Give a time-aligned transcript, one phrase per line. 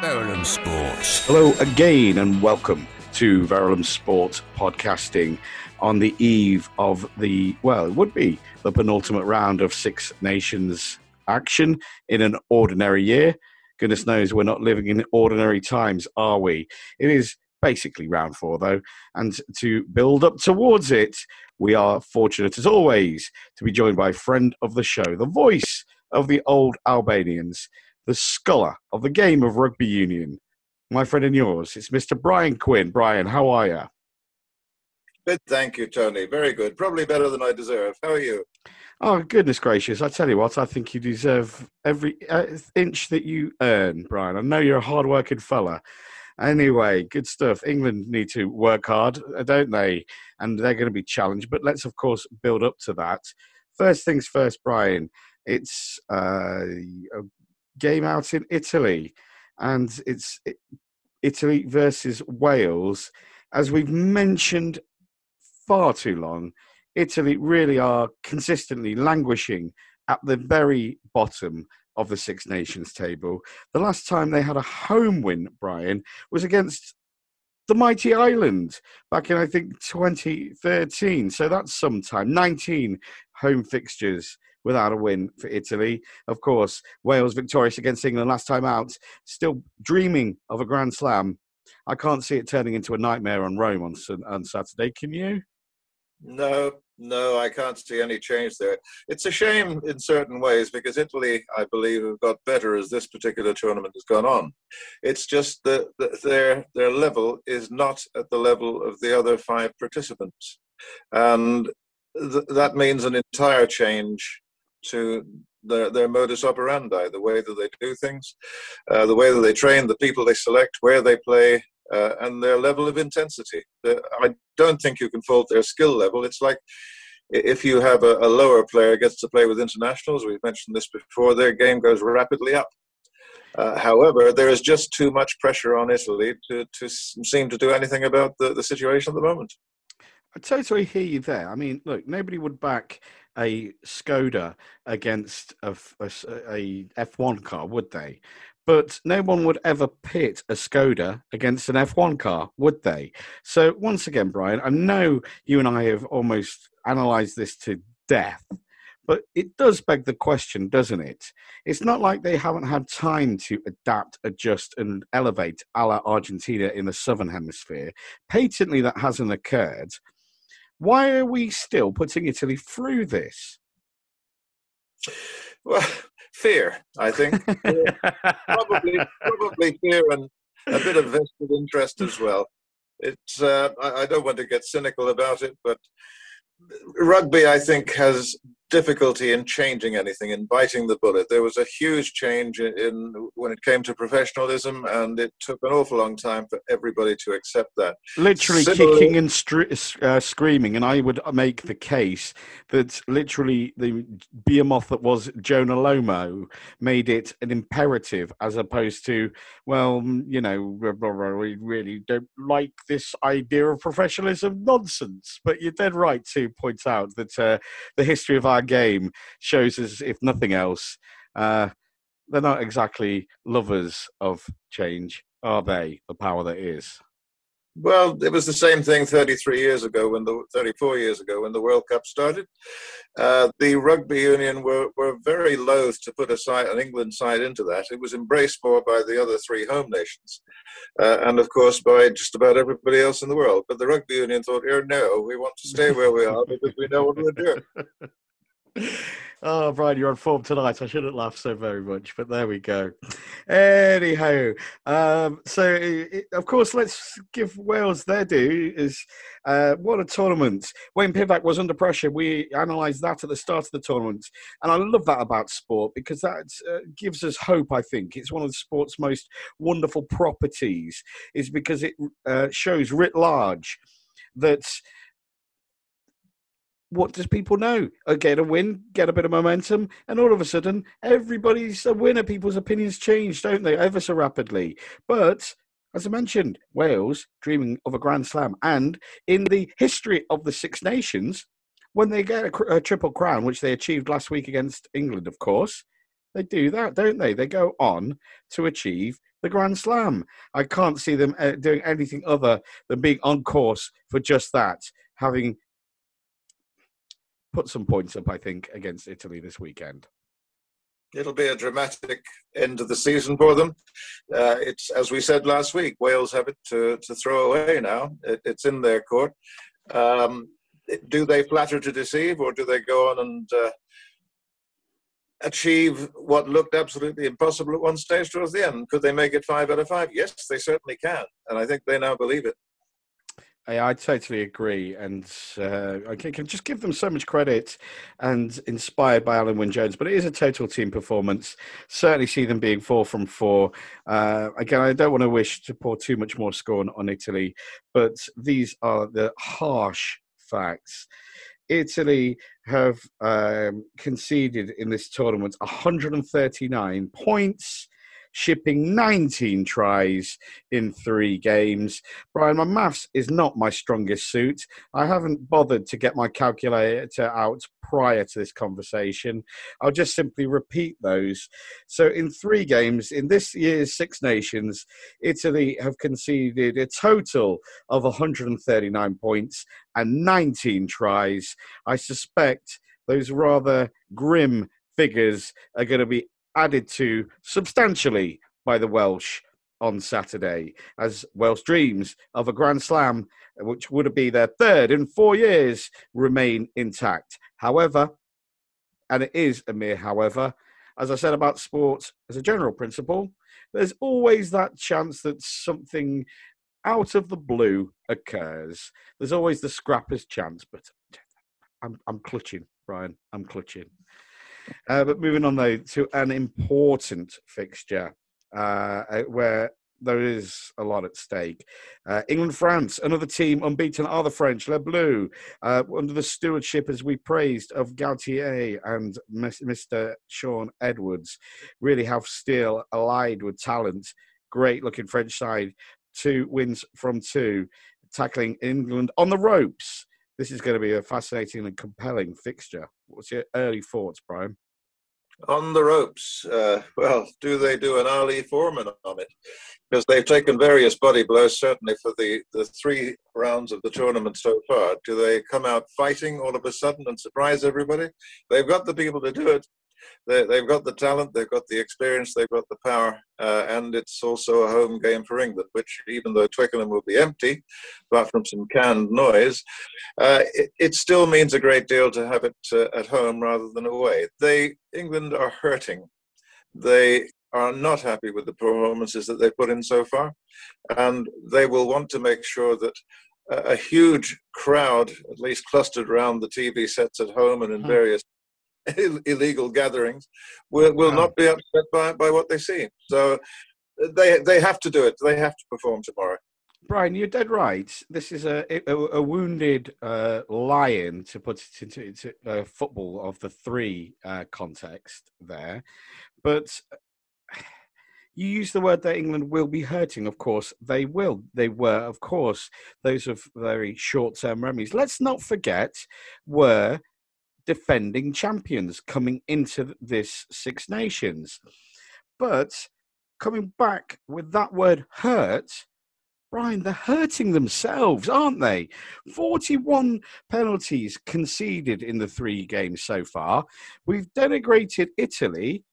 [0.00, 1.26] Verulam Sports.
[1.26, 5.36] Hello again, and welcome to Verulam Sports podcasting
[5.78, 10.98] on the eve of the, well, it would be the penultimate round of Six Nations
[11.28, 11.78] action
[12.08, 13.34] in an ordinary year.
[13.78, 16.66] Goodness knows we're not living in ordinary times, are we?
[16.98, 18.80] It is basically round four, though.
[19.16, 21.14] And to build up towards it,
[21.58, 25.26] we are fortunate, as always, to be joined by a friend of the show, the
[25.26, 27.68] voice of the old Albanians,
[28.10, 30.36] the scholar of the game of rugby union,
[30.90, 31.76] my friend and yours.
[31.76, 32.20] It's Mr.
[32.20, 32.90] Brian Quinn.
[32.90, 33.82] Brian, how are you?
[35.24, 36.26] Good, thank you, Tony.
[36.26, 36.76] Very good.
[36.76, 37.94] Probably better than I deserve.
[38.02, 38.44] How are you?
[39.00, 40.02] Oh, goodness gracious.
[40.02, 44.36] I tell you what, I think you deserve every uh, inch that you earn, Brian.
[44.36, 45.80] I know you're a hard working fella.
[46.40, 47.62] Anyway, good stuff.
[47.64, 50.04] England need to work hard, uh, don't they?
[50.40, 51.48] And they're going to be challenged.
[51.48, 53.20] But let's, of course, build up to that.
[53.78, 55.10] First things first, Brian.
[55.46, 56.64] It's uh,
[57.16, 57.22] a
[57.78, 59.14] game out in Italy,
[59.58, 60.40] and it's
[61.22, 63.10] Italy versus Wales.
[63.52, 64.80] As we've mentioned
[65.66, 66.52] far too long,
[66.94, 69.72] Italy really are consistently languishing
[70.08, 73.40] at the very bottom of the Six Nations table.
[73.72, 76.94] The last time they had a home win, Brian, was against
[77.68, 81.30] the mighty Ireland back in, I think, 2013.
[81.30, 82.32] So that's some time.
[82.34, 82.98] 19
[83.36, 86.02] home fixtures without a win for Italy.
[86.28, 88.92] Of course, Wales victorious against England last time out,
[89.24, 91.38] still dreaming of a Grand Slam.
[91.86, 93.94] I can't see it turning into a nightmare on Rome on,
[94.26, 94.92] on Saturday.
[94.92, 95.42] Can you?
[96.22, 98.76] No, no, I can't see any change there.
[99.08, 103.06] It's a shame in certain ways because Italy, I believe, have got better as this
[103.06, 104.52] particular tournament has gone on.
[105.02, 105.88] It's just that
[106.22, 110.58] their their level is not at the level of the other five participants,
[111.12, 111.70] and
[112.18, 114.42] th- that means an entire change
[114.86, 115.24] to
[115.62, 118.34] their, their modus operandi, the way that they do things,
[118.90, 122.42] uh, the way that they train, the people they select, where they play, uh, and
[122.42, 123.62] their level of intensity.
[123.84, 126.24] I don't think you can fault their skill level.
[126.24, 126.58] It's like
[127.30, 130.88] if you have a, a, lower player gets to play with internationals, we've mentioned this
[130.88, 132.68] before, their game goes rapidly up.
[133.56, 137.70] Uh, however, there is just too much pressure on Italy to, to seem to do
[137.70, 139.52] anything about the, the situation at the moment.
[140.36, 141.48] I totally hear you there.
[141.48, 143.00] I mean, look, nobody would back
[143.38, 144.54] a Skoda
[144.86, 146.06] against a, a,
[146.48, 148.20] a F1 car, would they?
[148.66, 153.12] But no one would ever pit a Skoda against an F1 car, would they?
[153.42, 158.44] So, once again, Brian, I know you and I have almost analysed this to death,
[159.06, 161.32] but it does beg the question, doesn't it?
[161.64, 166.68] It's not like they haven't had time to adapt, adjust, and elevate a la Argentina
[166.68, 167.92] in the Southern Hemisphere.
[168.28, 169.90] Patently, that hasn't occurred.
[170.80, 173.58] Why are we still putting Italy through this?
[175.62, 175.86] Well,
[176.32, 177.44] fear, I think.
[178.48, 180.26] probably, probably fear and
[180.66, 182.46] a bit of vested interest as well.
[182.98, 183.42] It's.
[183.42, 185.76] Uh, I, I don't want to get cynical about it, but
[186.98, 188.34] rugby, I think, has
[188.70, 191.26] difficulty in changing anything, in biting the bullet.
[191.28, 195.58] There was a huge change in, in, when it came to professionalism, and it took
[195.62, 197.96] an awful long time for everybody to accept that.
[198.16, 202.32] Literally Similarly, kicking and stri- uh, screaming, and I would make the case
[202.70, 204.04] that literally the
[204.46, 206.46] behemoth that was Jonah Lomu
[206.80, 209.30] made it an imperative, as opposed to,
[209.66, 215.40] well, you know, we really don't like this idea of professionalism nonsense.
[215.44, 217.58] But you're dead right to point out that uh,
[217.96, 220.98] the history of our our game shows us, if nothing else,
[221.34, 221.70] uh,
[222.28, 226.00] they're not exactly lovers of change, are they?
[226.08, 227.00] The power that is.
[227.76, 231.52] Well, it was the same thing 33 years ago, when the 34 years ago, when
[231.52, 232.46] the World Cup started.
[233.16, 237.40] Uh, the rugby union were, were very loath to put a side, an England side
[237.40, 237.86] into that.
[237.90, 240.42] It was embraced more by the other three home nations,
[241.00, 243.64] uh, and of course by just about everybody else in the world.
[243.68, 246.74] But the rugby union thought, "Here, no, we want to stay where we are because
[246.76, 247.62] we know what we're doing."
[249.42, 250.80] oh, Brian, you're on form tonight.
[250.82, 252.92] I shouldn't laugh so very much, but there we go.
[253.48, 254.52] Anyhow,
[254.86, 258.72] um, so it, of course, let's give Wales their due.
[258.76, 259.04] Is
[259.44, 260.66] uh, what a tournament.
[260.94, 262.10] Wayne Pivac was under pressure.
[262.10, 264.24] We analysed that at the start of the tournament,
[264.62, 267.72] and I love that about sport because that uh, gives us hope.
[267.72, 269.28] I think it's one of the sport's most
[269.58, 271.02] wonderful properties,
[271.34, 271.94] is because it
[272.26, 273.78] uh, shows writ large
[274.36, 274.62] that
[276.90, 277.88] what does people know?
[278.18, 281.94] Get a win, get a bit of momentum, and all of a sudden, everybody's a
[281.94, 282.22] winner.
[282.22, 284.76] People's opinions change, don't they, ever so rapidly?
[285.08, 285.54] But
[285.94, 290.52] as I mentioned, Wales dreaming of a Grand Slam, and in the history of the
[290.52, 291.46] Six Nations,
[291.94, 295.38] when they get a, a triple crown, which they achieved last week against England, of
[295.40, 295.84] course,
[296.34, 297.34] They do that, don't they?
[297.34, 298.18] They go on
[298.50, 300.24] to achieve the Grand Slam.
[300.54, 304.80] I can't see them uh, doing anything other than being on course for just that,
[305.16, 305.56] having
[307.52, 310.06] put some points up, I think, against Italy this weekend.
[311.14, 312.24] It'll be a dramatic
[312.54, 313.74] end of the season for them.
[314.32, 315.96] Uh, it's as we said last week.
[315.98, 318.12] Wales have it to, to throw away now.
[318.22, 319.32] It, it's in their court.
[319.92, 320.50] Um,
[321.08, 323.70] do they flatter to deceive, or do they go on and uh,
[325.42, 328.88] achieve what looked absolutely impossible at one stage towards the end?
[328.88, 330.10] Could they make it five out of five?
[330.12, 332.54] Yes, they certainly can, and I think they now believe it.
[333.66, 335.24] I, I totally agree, and
[335.58, 337.76] uh, I can, can, just give them so much credit,
[338.18, 339.96] and inspired by Alun Wyn Jones.
[339.96, 341.56] But it is a total team performance.
[341.88, 343.72] Certainly see them being four from four.
[344.06, 347.54] Uh, again, I don't want to wish to pour too much more scorn on Italy,
[347.92, 351.06] but these are the harsh facts.
[351.68, 352.36] Italy
[352.66, 357.88] have um, conceded in this tournament 139 points
[358.32, 360.38] shipping 19 tries
[360.70, 362.02] in three games.
[362.34, 364.62] Brian, my maths is not my strongest suit.
[364.94, 369.42] I haven't bothered to get my calculator out prior to this conversation.
[369.80, 371.48] I'll just simply repeat those.
[371.86, 374.86] So, in three games in this year's Six Nations,
[375.22, 379.64] Italy have conceded a total of 139 points
[379.96, 381.56] and 19 tries.
[381.86, 382.78] I suspect
[383.08, 389.40] those rather grim figures are going to be added to substantially by the Welsh
[389.80, 395.06] on Saturday as Welsh dreams of a Grand Slam, which would be their third in
[395.06, 397.38] four years, remain intact.
[397.56, 398.10] However,
[399.08, 400.54] and it is a mere however,
[400.98, 403.30] as I said about sports as a general principle,
[403.72, 406.26] there's always that chance that something
[406.84, 408.92] out of the blue occurs.
[409.18, 410.90] There's always the scrapper's chance, but
[411.82, 413.16] I'm, I'm clutching, Brian.
[413.32, 413.86] I'm clutching.
[414.88, 418.14] Uh, but moving on though to an important fixture
[418.56, 419.70] uh, uh, where
[420.00, 421.64] there is a lot at stake.
[422.08, 425.28] Uh, England, France, another team unbeaten are the French, Le Bleu,
[425.62, 430.14] uh, under the stewardship, as we praised, of Galthié and Mr.
[430.28, 431.38] Shaun Edwards,
[431.80, 434.06] really have still allied with talent.
[434.50, 435.74] Great looking French side,
[436.14, 437.66] two wins from two,
[438.12, 440.06] tackling England on the ropes
[440.40, 442.88] this is going to be a fascinating and compelling fixture.
[443.08, 444.56] What's your early thoughts, Brian?
[445.48, 446.46] On the ropes.
[446.46, 449.28] Uh, well, do they do an Ali Foreman on it?
[449.90, 454.38] Because they've taken various body blows, certainly for the, the three rounds of the tournament
[454.38, 454.96] so far.
[455.04, 458.08] Do they come out fighting all of a sudden and surprise everybody?
[458.48, 459.66] They've got the people to do it
[460.26, 463.94] they, have got the talent, they've got the experience, they've got the power, uh, and
[463.94, 467.62] it's also a home game for England, which even though Twickenham will be empty,
[468.10, 469.62] apart from some canned noise,
[470.20, 473.68] uh, it, it, still means a great deal to have it uh, at home rather
[473.74, 474.28] than away.
[474.40, 476.08] They England are hurting.
[476.74, 480.32] They are not happy with the performances that they've put in so far,
[480.96, 482.94] and they will want to make sure that
[483.50, 487.86] a huge crowd, at least clustered around the TV sets at home and in hmm.
[487.86, 488.22] various
[489.26, 490.28] illegal gatherings
[490.70, 492.88] will, will not be upset by, by what they see.
[493.08, 493.38] So
[494.14, 495.14] they, they have to do it.
[495.22, 496.38] They have to perform tomorrow.
[496.88, 497.90] Brian, you're dead right.
[498.10, 503.20] This is a a, a wounded uh, lion, to put it into, into uh, football
[503.22, 505.84] of the three uh, context there.
[506.42, 506.80] But
[508.34, 510.26] you use the word that England will be hurting.
[510.26, 511.42] Of course, they will.
[511.54, 512.70] They were, of course,
[513.04, 514.94] those of very short term remedies.
[514.94, 515.94] Let's not forget
[516.46, 516.98] were
[517.66, 521.60] defending champions coming into this Six Nations.
[522.38, 522.88] But
[523.38, 525.86] coming back with that word hurt,
[526.50, 528.88] Brian, they're hurting themselves, aren't they?
[529.34, 533.64] 41 penalties conceded in the three games so far.
[534.04, 535.84] We've denigrated Italy,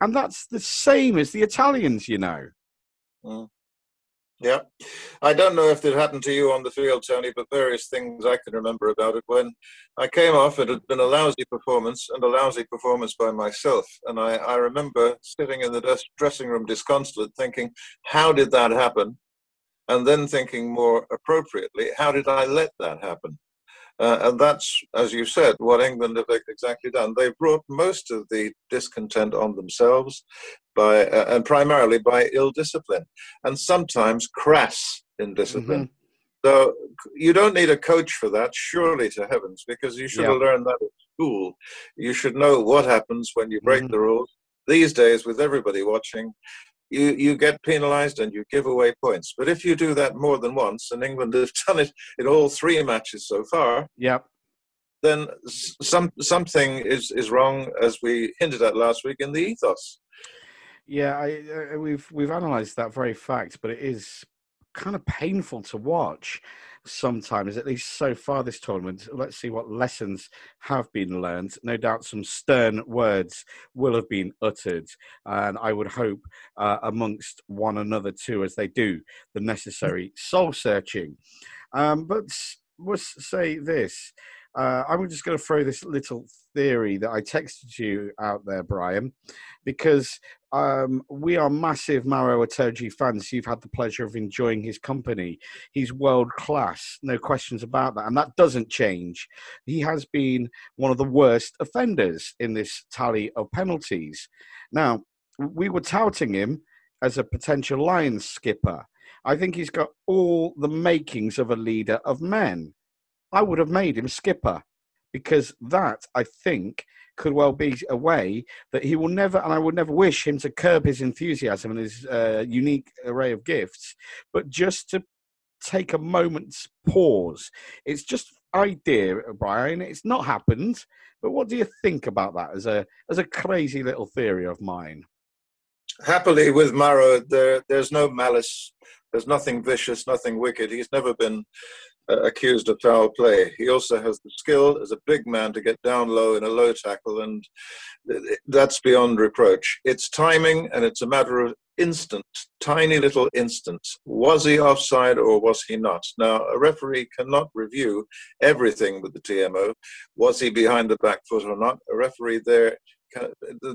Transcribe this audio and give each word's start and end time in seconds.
and 0.00 0.14
that's 0.14 0.46
the 0.46 0.58
same 0.58 1.16
as 1.16 1.30
the 1.30 1.42
Italians, 1.42 2.08
you 2.08 2.18
know. 2.18 2.48
Mm. 3.24 3.48
Yeah. 4.42 4.60
I 5.20 5.34
don't 5.34 5.54
know 5.54 5.68
if 5.68 5.84
it 5.84 5.94
happened 5.94 6.22
to 6.22 6.32
you 6.32 6.50
on 6.50 6.62
the 6.62 6.70
field, 6.70 7.04
Tony, 7.06 7.30
but 7.36 7.46
various 7.52 7.88
things 7.88 8.24
I 8.24 8.38
can 8.42 8.54
remember 8.54 8.88
about 8.88 9.16
it. 9.16 9.24
When 9.26 9.52
I 9.98 10.08
came 10.08 10.34
off, 10.34 10.58
it 10.58 10.70
had 10.70 10.86
been 10.86 11.00
a 11.00 11.04
lousy 11.04 11.44
performance 11.50 12.08
and 12.08 12.24
a 12.24 12.26
lousy 12.26 12.64
performance 12.64 13.14
by 13.18 13.32
myself. 13.32 13.84
And 14.06 14.18
I, 14.18 14.36
I 14.36 14.56
remember 14.56 15.16
sitting 15.20 15.60
in 15.60 15.72
the 15.72 16.02
dressing 16.16 16.48
room 16.48 16.64
disconsolate, 16.64 17.32
thinking, 17.36 17.70
how 18.06 18.32
did 18.32 18.50
that 18.52 18.70
happen? 18.70 19.18
And 19.88 20.06
then 20.06 20.26
thinking 20.26 20.72
more 20.72 21.06
appropriately, 21.12 21.88
how 21.98 22.10
did 22.10 22.26
I 22.26 22.46
let 22.46 22.70
that 22.78 23.04
happen? 23.04 23.38
Uh, 23.98 24.18
and 24.22 24.40
that's, 24.40 24.80
as 24.94 25.12
you 25.12 25.26
said, 25.26 25.54
what 25.58 25.82
England 25.82 26.16
have 26.16 26.24
exactly 26.48 26.90
done. 26.90 27.12
They've 27.14 27.36
brought 27.36 27.62
most 27.68 28.10
of 28.10 28.26
the 28.30 28.50
discontent 28.70 29.34
on 29.34 29.54
themselves 29.56 30.24
by, 30.80 31.04
uh, 31.04 31.34
and 31.34 31.44
primarily 31.44 31.98
by 31.98 32.30
ill 32.32 32.52
discipline, 32.52 33.04
and 33.44 33.58
sometimes 33.58 34.26
crass 34.26 35.02
indiscipline. 35.18 35.84
Mm-hmm. 35.84 36.48
So 36.48 36.72
you 37.14 37.34
don't 37.34 37.54
need 37.54 37.68
a 37.68 37.76
coach 37.76 38.12
for 38.12 38.30
that, 38.30 38.54
surely 38.54 39.10
to 39.10 39.26
heavens, 39.30 39.62
because 39.68 39.98
you 39.98 40.08
should 40.08 40.22
yeah. 40.22 40.30
have 40.30 40.40
learned 40.40 40.64
that 40.66 40.78
at 40.80 40.88
school. 41.14 41.52
You 41.96 42.14
should 42.14 42.34
know 42.34 42.60
what 42.60 42.86
happens 42.86 43.32
when 43.34 43.50
you 43.50 43.60
break 43.60 43.82
mm-hmm. 43.82 43.92
the 43.92 44.00
rules. 44.00 44.30
These 44.66 44.94
days, 44.94 45.26
with 45.26 45.38
everybody 45.38 45.82
watching, 45.82 46.32
you, 46.88 47.08
you 47.24 47.36
get 47.36 47.62
penalised 47.62 48.18
and 48.18 48.32
you 48.32 48.44
give 48.50 48.64
away 48.64 48.94
points. 49.04 49.34
But 49.36 49.48
if 49.48 49.64
you 49.66 49.76
do 49.76 49.92
that 49.94 50.16
more 50.16 50.38
than 50.38 50.54
once, 50.54 50.88
and 50.92 51.04
England 51.04 51.34
has 51.40 51.52
done 51.66 51.80
it 51.80 51.92
in 52.18 52.26
all 52.26 52.48
three 52.48 52.82
matches 52.82 53.28
so 53.28 53.44
far, 53.44 53.86
yep. 53.98 54.24
then 55.02 55.28
some 55.82 56.10
something 56.20 56.70
is 56.78 57.10
is 57.10 57.30
wrong, 57.30 57.70
as 57.82 57.98
we 58.02 58.32
hinted 58.40 58.62
at 58.62 58.82
last 58.84 59.04
week 59.04 59.18
in 59.20 59.32
the 59.32 59.44
ethos. 59.50 60.00
Yeah, 60.90 61.16
I, 61.16 61.74
uh, 61.74 61.78
we've 61.78 62.04
we've 62.10 62.30
analysed 62.30 62.74
that 62.74 62.92
very 62.92 63.14
fact, 63.14 63.58
but 63.62 63.70
it 63.70 63.78
is 63.78 64.24
kind 64.74 64.96
of 64.96 65.06
painful 65.06 65.62
to 65.62 65.76
watch 65.76 66.42
sometimes, 66.84 67.56
at 67.56 67.64
least 67.64 67.96
so 67.96 68.12
far 68.12 68.42
this 68.42 68.58
tournament. 68.58 69.06
Let's 69.12 69.36
see 69.36 69.50
what 69.50 69.70
lessons 69.70 70.28
have 70.62 70.92
been 70.92 71.22
learned. 71.22 71.54
No 71.62 71.76
doubt 71.76 72.04
some 72.04 72.24
stern 72.24 72.82
words 72.88 73.44
will 73.72 73.94
have 73.94 74.08
been 74.08 74.32
uttered, 74.42 74.88
and 75.24 75.56
I 75.62 75.72
would 75.72 75.86
hope 75.92 76.22
uh, 76.56 76.78
amongst 76.82 77.40
one 77.46 77.78
another 77.78 78.10
too, 78.10 78.42
as 78.42 78.56
they 78.56 78.66
do 78.66 79.00
the 79.32 79.40
necessary 79.40 80.12
soul 80.16 80.52
searching. 80.52 81.16
Um, 81.72 82.06
but 82.08 82.24
let's 82.80 83.14
say 83.30 83.58
this. 83.58 84.12
Uh, 84.58 84.82
I'm 84.88 85.08
just 85.08 85.24
going 85.24 85.38
to 85.38 85.42
throw 85.42 85.62
this 85.62 85.84
little 85.84 86.26
theory 86.54 86.98
that 86.98 87.10
I 87.10 87.20
texted 87.20 87.78
you 87.78 88.10
out 88.20 88.44
there, 88.44 88.62
Brian, 88.62 89.12
because 89.64 90.18
um, 90.52 91.02
we 91.08 91.36
are 91.36 91.48
massive 91.48 92.04
Maro 92.04 92.44
Itoje 92.44 92.92
fans. 92.92 93.30
You've 93.30 93.46
had 93.46 93.60
the 93.60 93.68
pleasure 93.68 94.04
of 94.04 94.16
enjoying 94.16 94.62
his 94.62 94.78
company. 94.78 95.38
He's 95.72 95.92
world 95.92 96.30
class, 96.36 96.98
no 97.02 97.18
questions 97.18 97.62
about 97.62 97.94
that. 97.94 98.06
And 98.06 98.16
that 98.16 98.34
doesn't 98.36 98.70
change. 98.70 99.28
He 99.66 99.80
has 99.80 100.04
been 100.04 100.48
one 100.76 100.90
of 100.90 100.98
the 100.98 101.04
worst 101.04 101.54
offenders 101.60 102.34
in 102.40 102.54
this 102.54 102.84
tally 102.90 103.30
of 103.36 103.50
penalties. 103.52 104.28
Now, 104.72 105.02
we 105.38 105.68
were 105.68 105.80
touting 105.80 106.34
him 106.34 106.62
as 107.02 107.18
a 107.18 107.24
potential 107.24 107.84
Lions 107.84 108.24
skipper. 108.24 108.84
I 109.24 109.36
think 109.36 109.54
he's 109.54 109.70
got 109.70 109.88
all 110.06 110.54
the 110.58 110.68
makings 110.68 111.38
of 111.38 111.50
a 111.50 111.56
leader 111.56 112.00
of 112.04 112.20
men. 112.20 112.74
I 113.32 113.42
would 113.42 113.58
have 113.58 113.68
made 113.68 113.96
him 113.96 114.08
skipper 114.08 114.62
because 115.12 115.54
that, 115.60 116.06
I 116.14 116.24
think, 116.24 116.84
could 117.16 117.32
well 117.32 117.52
be 117.52 117.76
a 117.90 117.96
way 117.96 118.44
that 118.72 118.84
he 118.84 118.96
will 118.96 119.08
never, 119.08 119.38
and 119.38 119.52
I 119.52 119.58
would 119.58 119.74
never 119.74 119.92
wish 119.92 120.26
him 120.26 120.38
to 120.38 120.50
curb 120.50 120.86
his 120.86 121.02
enthusiasm 121.02 121.72
and 121.72 121.80
his 121.80 122.06
uh, 122.06 122.44
unique 122.48 122.90
array 123.04 123.32
of 123.32 123.44
gifts, 123.44 123.94
but 124.32 124.48
just 124.48 124.88
to 124.90 125.02
take 125.62 125.92
a 125.92 125.98
moment's 125.98 126.68
pause. 126.86 127.50
It's 127.84 128.04
just 128.04 128.32
idea, 128.54 129.16
Brian. 129.38 129.82
It's 129.82 130.04
not 130.04 130.24
happened, 130.24 130.84
but 131.22 131.32
what 131.32 131.48
do 131.48 131.56
you 131.56 131.66
think 131.82 132.06
about 132.06 132.34
that 132.34 132.50
as 132.54 132.66
a 132.66 132.86
as 133.10 133.18
a 133.18 133.24
crazy 133.24 133.82
little 133.82 134.06
theory 134.06 134.46
of 134.46 134.60
mine? 134.60 135.04
Happily, 136.06 136.50
with 136.50 136.72
Maro, 136.72 137.20
there 137.20 137.62
there's 137.68 137.92
no 137.92 138.08
malice. 138.08 138.72
There's 139.12 139.26
nothing 139.26 139.62
vicious, 139.62 140.06
nothing 140.06 140.38
wicked. 140.38 140.70
He's 140.70 140.92
never 140.92 141.14
been 141.14 141.44
uh, 142.10 142.22
accused 142.22 142.68
of 142.68 142.78
foul 142.82 143.08
play. 143.10 143.52
He 143.56 143.68
also 143.68 144.02
has 144.02 144.20
the 144.20 144.30
skill 144.36 144.80
as 144.82 144.90
a 144.90 144.98
big 145.06 145.26
man 145.26 145.52
to 145.52 145.60
get 145.60 145.80
down 145.82 146.08
low 146.08 146.36
in 146.36 146.44
a 146.44 146.48
low 146.48 146.72
tackle, 146.72 147.22
and 147.22 147.44
that's 148.46 148.80
beyond 148.80 149.20
reproach. 149.20 149.80
It's 149.84 150.08
timing, 150.08 150.68
and 150.72 150.84
it's 150.84 151.02
a 151.02 151.06
matter 151.06 151.40
of 151.40 151.54
instant, 151.78 152.24
tiny 152.60 152.98
little 152.98 153.28
instance. 153.32 153.96
Was 154.04 154.44
he 154.44 154.60
offside 154.60 155.18
or 155.18 155.40
was 155.40 155.62
he 155.66 155.76
not? 155.76 156.04
Now, 156.18 156.44
a 156.44 156.58
referee 156.58 157.08
cannot 157.18 157.48
review 157.54 158.06
everything 158.42 159.00
with 159.00 159.14
the 159.14 159.20
TMO. 159.20 159.72
Was 160.16 160.40
he 160.40 160.50
behind 160.50 160.90
the 160.90 160.96
back 161.02 161.20
foot 161.28 161.44
or 161.44 161.56
not? 161.56 161.78
A 161.90 161.96
referee 161.96 162.42
there, 162.44 162.76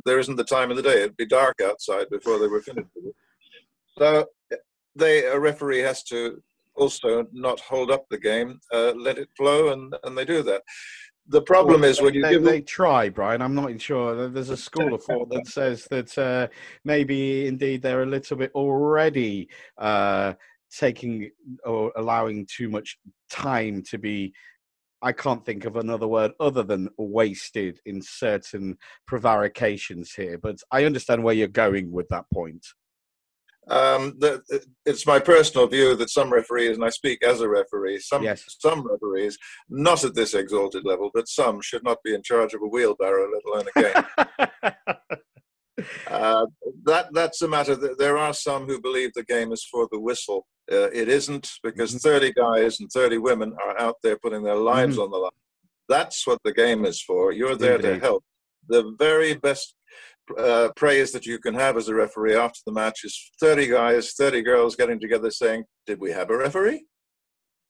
there 0.06 0.20
isn't 0.20 0.36
the 0.36 0.44
time 0.44 0.72
of 0.72 0.78
the 0.78 0.84
day. 0.84 1.02
It'd 1.02 1.18
be 1.18 1.26
dark 1.26 1.56
outside 1.64 2.08
before 2.12 2.40
they 2.40 2.48
were 2.48 2.62
finished. 2.62 2.90
So 3.98 4.26
they, 4.96 5.26
a 5.26 5.40
referee 5.40 5.80
has 5.80 6.04
to 6.04 6.42
also 6.76 7.26
not 7.32 7.60
hold 7.60 7.92
up 7.92 8.06
the 8.10 8.18
game, 8.18 8.60
uh, 8.74 8.94
let 8.96 9.18
it 9.18 9.30
flow, 9.36 9.72
and, 9.74 9.96
and 10.04 10.18
they 10.18 10.26
do 10.26 10.44
that. 10.44 10.62
The 11.28 11.42
problem 11.42 11.82
well, 11.82 11.90
is 11.90 12.02
when 12.02 12.14
you 12.14 12.22
they, 12.22 12.32
give 12.32 12.44
they 12.44 12.62
try, 12.62 13.10
Brian. 13.10 13.42
I'm 13.42 13.56
not 13.56 13.82
sure. 13.82 14.30
There's 14.30 14.52
a 14.52 14.58
school 14.58 14.94
of 14.94 15.04
thought 15.04 15.30
that 15.32 15.48
says 15.48 15.88
that 15.90 16.16
uh, 16.18 16.48
maybe 16.84 17.48
indeed 17.48 17.82
they're 17.82 18.04
a 18.04 18.06
little 18.06 18.38
bit 18.38 18.52
already 18.54 19.50
uh, 19.80 20.34
taking 20.72 21.32
or 21.64 21.92
allowing 21.96 22.46
too 22.46 22.70
much 22.70 23.00
time 23.30 23.82
to 23.90 23.98
be 23.98 24.34
I 25.02 25.12
can't 25.12 25.46
think 25.46 25.66
of 25.66 25.76
another 25.76 26.08
word 26.08 26.32
other 26.40 26.64
than 26.64 26.90
wasted 26.98 27.80
in 27.86 28.02
certain 28.02 28.78
prevarications 29.06 30.14
here, 30.14 30.40
but 30.40 30.58
I 30.72 30.86
understand 30.86 31.24
where 31.24 31.36
you're 31.36 31.48
going 31.48 31.92
with 31.92 32.08
that 32.10 32.26
point. 32.34 32.66
Um, 33.68 34.14
the, 34.20 34.44
it's 34.86 35.08
my 35.08 35.18
personal 35.20 35.66
view 35.68 35.96
that 35.96 36.12
some 36.12 36.32
referees, 36.32 36.76
and 36.76 36.86
I 36.86 36.90
speak 36.90 37.24
as 37.24 37.42
a 37.42 37.50
referee, 37.50 38.00
some 38.00 38.24
yes. 38.24 38.46
some 38.60 38.88
referees, 38.88 39.40
not 39.70 40.04
at 40.04 40.14
this 40.14 40.36
exalted 40.36 40.86
level, 40.86 41.10
but 41.14 41.28
some 41.28 41.62
should 41.62 41.84
not 41.84 42.04
be 42.04 42.14
in 42.14 42.22
charge 42.22 42.54
of 42.54 42.62
a 42.62 42.68
wheelbarrow, 42.68 43.28
let 43.32 43.44
alone 43.46 43.66
a 43.76 43.82
game. 43.82 44.04
uh, 46.08 46.46
that 46.84 47.08
that's 47.14 47.42
a 47.42 47.48
matter. 47.48 47.76
That 47.76 47.98
there 47.98 48.18
are 48.18 48.34
some 48.34 48.68
who 48.68 48.80
believe 48.80 49.14
the 49.14 49.24
game 49.24 49.52
is 49.52 49.64
for 49.64 49.88
the 49.92 50.00
whistle. 50.00 50.46
Uh, 50.72 50.90
it 50.92 51.10
isn't 51.10 51.50
because 51.64 51.92
mm-hmm. 51.92 52.10
30 52.10 52.34
guys 52.34 52.80
and 52.80 52.92
30 52.92 53.18
women 53.18 53.56
are 53.64 53.80
out 53.80 53.96
there 54.04 54.18
putting 54.18 54.44
their 54.44 54.56
lives 54.56 54.96
mm-hmm. 54.96 55.04
on 55.04 55.12
the 55.12 55.18
line. 55.18 55.32
That's 55.90 56.26
what 56.26 56.40
the 56.44 56.54
game 56.54 56.86
is 56.86 57.02
for. 57.02 57.32
You're 57.32 57.56
there 57.56 57.76
Indeed. 57.76 57.96
to 57.96 58.00
help. 58.00 58.24
The 58.68 58.96
very 58.98 59.36
best 59.36 59.76
uh, 60.38 60.70
praise 60.76 61.12
that 61.12 61.26
you 61.26 61.40
can 61.40 61.54
have 61.54 61.78
as 61.78 61.88
a 61.88 61.96
referee 61.96 62.36
after 62.36 62.60
the 62.66 62.74
match 62.74 63.02
is 63.04 63.32
30 63.40 63.68
guys, 63.68 64.14
30 64.14 64.42
girls 64.42 64.76
getting 64.76 65.00
together 65.00 65.32
saying, 65.32 65.64
Did 65.86 66.00
we 66.00 66.12
have 66.12 66.30
a 66.30 66.38
referee? 66.38 66.86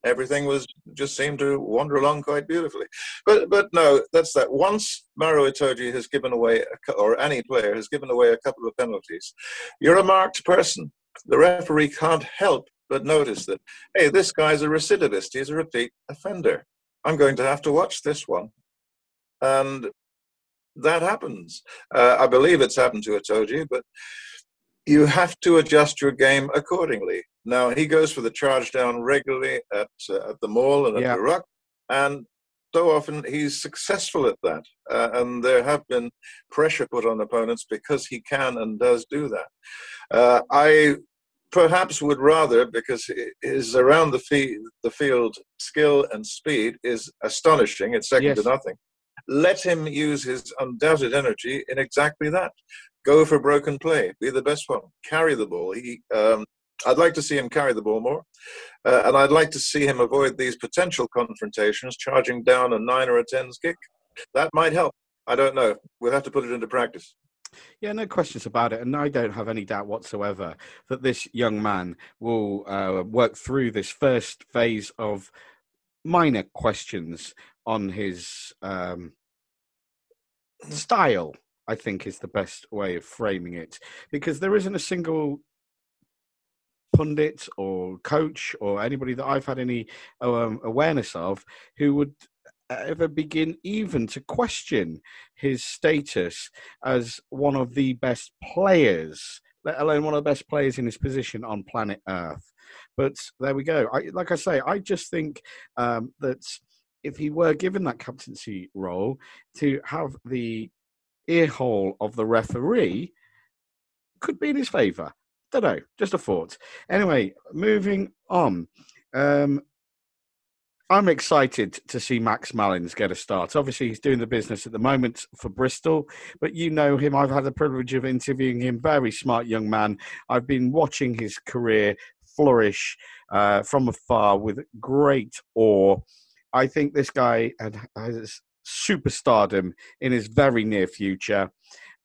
Everything 0.04 0.44
was 0.44 0.66
just 0.94 1.16
seemed 1.16 1.40
to 1.40 1.58
wander 1.58 1.96
along 1.96 2.22
quite 2.22 2.46
beautifully. 2.46 2.86
But 3.24 3.50
but 3.50 3.68
no, 3.72 4.02
that's 4.12 4.32
that. 4.34 4.52
Once 4.52 5.06
Maro 5.16 5.50
Itoje 5.50 5.92
has 5.92 6.06
given 6.06 6.32
away, 6.32 6.62
a, 6.88 6.92
or 6.92 7.18
any 7.18 7.42
player 7.42 7.74
has 7.74 7.88
given 7.88 8.10
away 8.10 8.30
a 8.30 8.38
couple 8.38 8.68
of 8.68 8.76
penalties, 8.76 9.34
you're 9.80 9.98
a 9.98 10.04
marked 10.04 10.44
person. 10.44 10.92
The 11.26 11.38
referee 11.38 11.88
can't 11.88 12.22
help 12.22 12.68
but 12.88 13.04
notice 13.04 13.46
that, 13.46 13.60
hey, 13.96 14.08
this 14.08 14.32
guy's 14.32 14.62
a 14.62 14.68
recidivist. 14.68 15.30
He's 15.32 15.48
a 15.48 15.54
repeat 15.54 15.90
offender. 16.08 16.64
I'm 17.04 17.16
going 17.16 17.36
to 17.36 17.42
have 17.42 17.62
to 17.62 17.72
watch 17.72 18.02
this 18.02 18.28
one. 18.28 18.50
And 19.40 19.90
that 20.82 21.02
happens. 21.02 21.62
Uh, 21.94 22.16
I 22.18 22.26
believe 22.26 22.60
it's 22.60 22.76
happened 22.76 23.02
to 23.04 23.18
Itoje, 23.18 23.66
but 23.70 23.82
you 24.86 25.06
have 25.06 25.38
to 25.40 25.58
adjust 25.58 26.00
your 26.00 26.12
game 26.12 26.50
accordingly. 26.54 27.22
Now 27.44 27.70
he 27.70 27.86
goes 27.86 28.12
for 28.12 28.20
the 28.20 28.30
charge 28.30 28.72
down 28.72 29.02
regularly 29.02 29.60
at 29.72 29.88
uh, 30.10 30.30
at 30.30 30.40
the 30.40 30.48
maul 30.48 30.86
and 30.86 30.96
at 30.96 31.02
yeah. 31.02 31.16
the 31.16 31.22
ruck, 31.22 31.44
and 31.88 32.26
so 32.74 32.90
often 32.90 33.24
he's 33.26 33.62
successful 33.62 34.26
at 34.26 34.36
that. 34.42 34.62
Uh, 34.90 35.10
and 35.14 35.42
there 35.42 35.62
have 35.62 35.82
been 35.88 36.10
pressure 36.50 36.86
put 36.86 37.06
on 37.06 37.20
opponents 37.20 37.64
because 37.68 38.06
he 38.06 38.20
can 38.20 38.58
and 38.58 38.78
does 38.78 39.06
do 39.10 39.28
that. 39.28 39.48
Uh, 40.10 40.42
I 40.50 40.96
perhaps 41.52 42.02
would 42.02 42.18
rather, 42.18 42.66
because 42.66 43.08
his 43.40 43.74
around 43.74 44.10
the, 44.10 44.18
fee- 44.18 44.58
the 44.82 44.90
field 44.90 45.36
skill 45.58 46.06
and 46.12 46.26
speed 46.26 46.76
is 46.82 47.10
astonishing. 47.22 47.94
It's 47.94 48.08
second 48.08 48.26
yes. 48.26 48.42
to 48.42 48.48
nothing 48.48 48.74
let 49.28 49.64
him 49.64 49.86
use 49.86 50.24
his 50.24 50.52
undoubted 50.60 51.14
energy 51.14 51.64
in 51.68 51.78
exactly 51.78 52.30
that. 52.30 52.52
Go 53.04 53.24
for 53.24 53.38
broken 53.38 53.78
play, 53.78 54.12
be 54.20 54.30
the 54.30 54.42
best 54.42 54.64
one, 54.68 54.80
carry 55.04 55.34
the 55.34 55.46
ball. 55.46 55.72
He, 55.72 56.00
um, 56.14 56.44
I'd 56.84 56.98
like 56.98 57.14
to 57.14 57.22
see 57.22 57.38
him 57.38 57.48
carry 57.48 57.72
the 57.72 57.82
ball 57.82 58.00
more, 58.00 58.22
uh, 58.84 59.02
and 59.06 59.16
I'd 59.16 59.30
like 59.30 59.50
to 59.52 59.58
see 59.58 59.86
him 59.86 60.00
avoid 60.00 60.36
these 60.36 60.56
potential 60.56 61.08
confrontations, 61.08 61.96
charging 61.96 62.42
down 62.42 62.72
a 62.72 62.78
nine 62.78 63.08
or 63.08 63.18
a 63.18 63.24
tens 63.24 63.58
kick. 63.58 63.76
That 64.34 64.50
might 64.52 64.72
help. 64.72 64.94
I 65.26 65.36
don't 65.36 65.54
know. 65.54 65.76
We'll 66.00 66.12
have 66.12 66.22
to 66.24 66.30
put 66.30 66.44
it 66.44 66.52
into 66.52 66.66
practice. 66.66 67.14
Yeah, 67.80 67.92
no 67.92 68.06
questions 68.06 68.46
about 68.46 68.72
it. 68.72 68.80
And 68.80 68.94
I 68.96 69.08
don't 69.08 69.32
have 69.32 69.48
any 69.48 69.64
doubt 69.64 69.86
whatsoever 69.86 70.56
that 70.88 71.02
this 71.02 71.26
young 71.32 71.62
man 71.62 71.96
will 72.20 72.68
uh, 72.68 73.02
work 73.02 73.36
through 73.36 73.70
this 73.70 73.90
first 73.90 74.44
phase 74.52 74.90
of 74.98 75.30
minor 76.04 76.44
questions 76.54 77.34
on 77.66 77.88
his 77.88 78.52
um, 78.62 79.12
style. 80.68 81.34
I 81.68 81.74
think 81.74 82.06
is 82.06 82.20
the 82.20 82.28
best 82.28 82.66
way 82.70 82.94
of 82.94 83.04
framing 83.04 83.54
it 83.54 83.80
because 84.12 84.38
there 84.38 84.54
isn't 84.54 84.76
a 84.76 84.78
single 84.78 85.40
pundit 86.96 87.48
or 87.56 87.98
coach 87.98 88.54
or 88.60 88.82
anybody 88.82 89.14
that 89.14 89.26
I've 89.26 89.46
had 89.46 89.58
any 89.58 89.86
um, 90.20 90.60
awareness 90.64 91.14
of 91.16 91.44
who 91.76 91.94
would 91.96 92.14
ever 92.70 93.08
begin 93.08 93.56
even 93.62 94.06
to 94.08 94.20
question 94.20 95.00
his 95.34 95.62
status 95.62 96.50
as 96.84 97.20
one 97.28 97.54
of 97.54 97.74
the 97.74 97.94
best 97.94 98.32
players, 98.42 99.40
let 99.64 99.80
alone 99.80 100.04
one 100.04 100.14
of 100.14 100.24
the 100.24 100.30
best 100.30 100.48
players 100.48 100.78
in 100.78 100.86
his 100.86 100.98
position 100.98 101.44
on 101.44 101.64
planet 101.64 102.00
Earth. 102.08 102.52
But 102.96 103.14
there 103.40 103.54
we 103.54 103.62
go. 103.62 103.88
I, 103.92 104.10
like 104.12 104.32
I 104.32 104.36
say, 104.36 104.60
I 104.66 104.78
just 104.78 105.10
think 105.10 105.42
um, 105.76 106.12
that 106.20 106.44
if 107.06 107.16
he 107.16 107.30
were 107.30 107.54
given 107.54 107.84
that 107.84 107.98
captaincy 107.98 108.70
role, 108.74 109.18
to 109.56 109.80
have 109.84 110.16
the 110.24 110.70
earhole 111.28 111.96
of 112.00 112.16
the 112.16 112.26
referee 112.26 113.12
could 114.20 114.38
be 114.38 114.50
in 114.50 114.56
his 114.56 114.68
favour. 114.68 115.12
Don't 115.52 115.64
know, 115.64 115.80
just 115.98 116.14
a 116.14 116.18
thought. 116.18 116.58
Anyway, 116.90 117.34
moving 117.52 118.12
on. 118.28 118.68
Um, 119.14 119.62
I'm 120.88 121.08
excited 121.08 121.80
to 121.88 121.98
see 121.98 122.20
Max 122.20 122.54
Malins 122.54 122.94
get 122.94 123.10
a 123.10 123.16
start. 123.16 123.56
Obviously, 123.56 123.88
he's 123.88 123.98
doing 123.98 124.20
the 124.20 124.26
business 124.26 124.66
at 124.66 124.72
the 124.72 124.78
moment 124.78 125.26
for 125.36 125.48
Bristol, 125.48 126.08
but 126.40 126.54
you 126.54 126.70
know 126.70 126.96
him. 126.96 127.14
I've 127.16 127.30
had 127.30 127.42
the 127.42 127.50
privilege 127.50 127.92
of 127.94 128.04
interviewing 128.04 128.60
him. 128.60 128.80
Very 128.80 129.10
smart 129.10 129.46
young 129.46 129.68
man. 129.68 129.98
I've 130.28 130.46
been 130.46 130.70
watching 130.70 131.18
his 131.18 131.38
career 131.38 131.96
flourish 132.24 132.96
uh, 133.32 133.62
from 133.64 133.88
afar 133.88 134.38
with 134.38 134.60
great 134.78 135.40
awe. 135.56 135.96
I 136.56 136.66
think 136.66 136.94
this 136.94 137.10
guy 137.10 137.52
has 137.94 138.40
superstardom 138.66 139.72
in 140.00 140.12
his 140.12 140.26
very 140.26 140.64
near 140.64 140.86
future, 140.86 141.50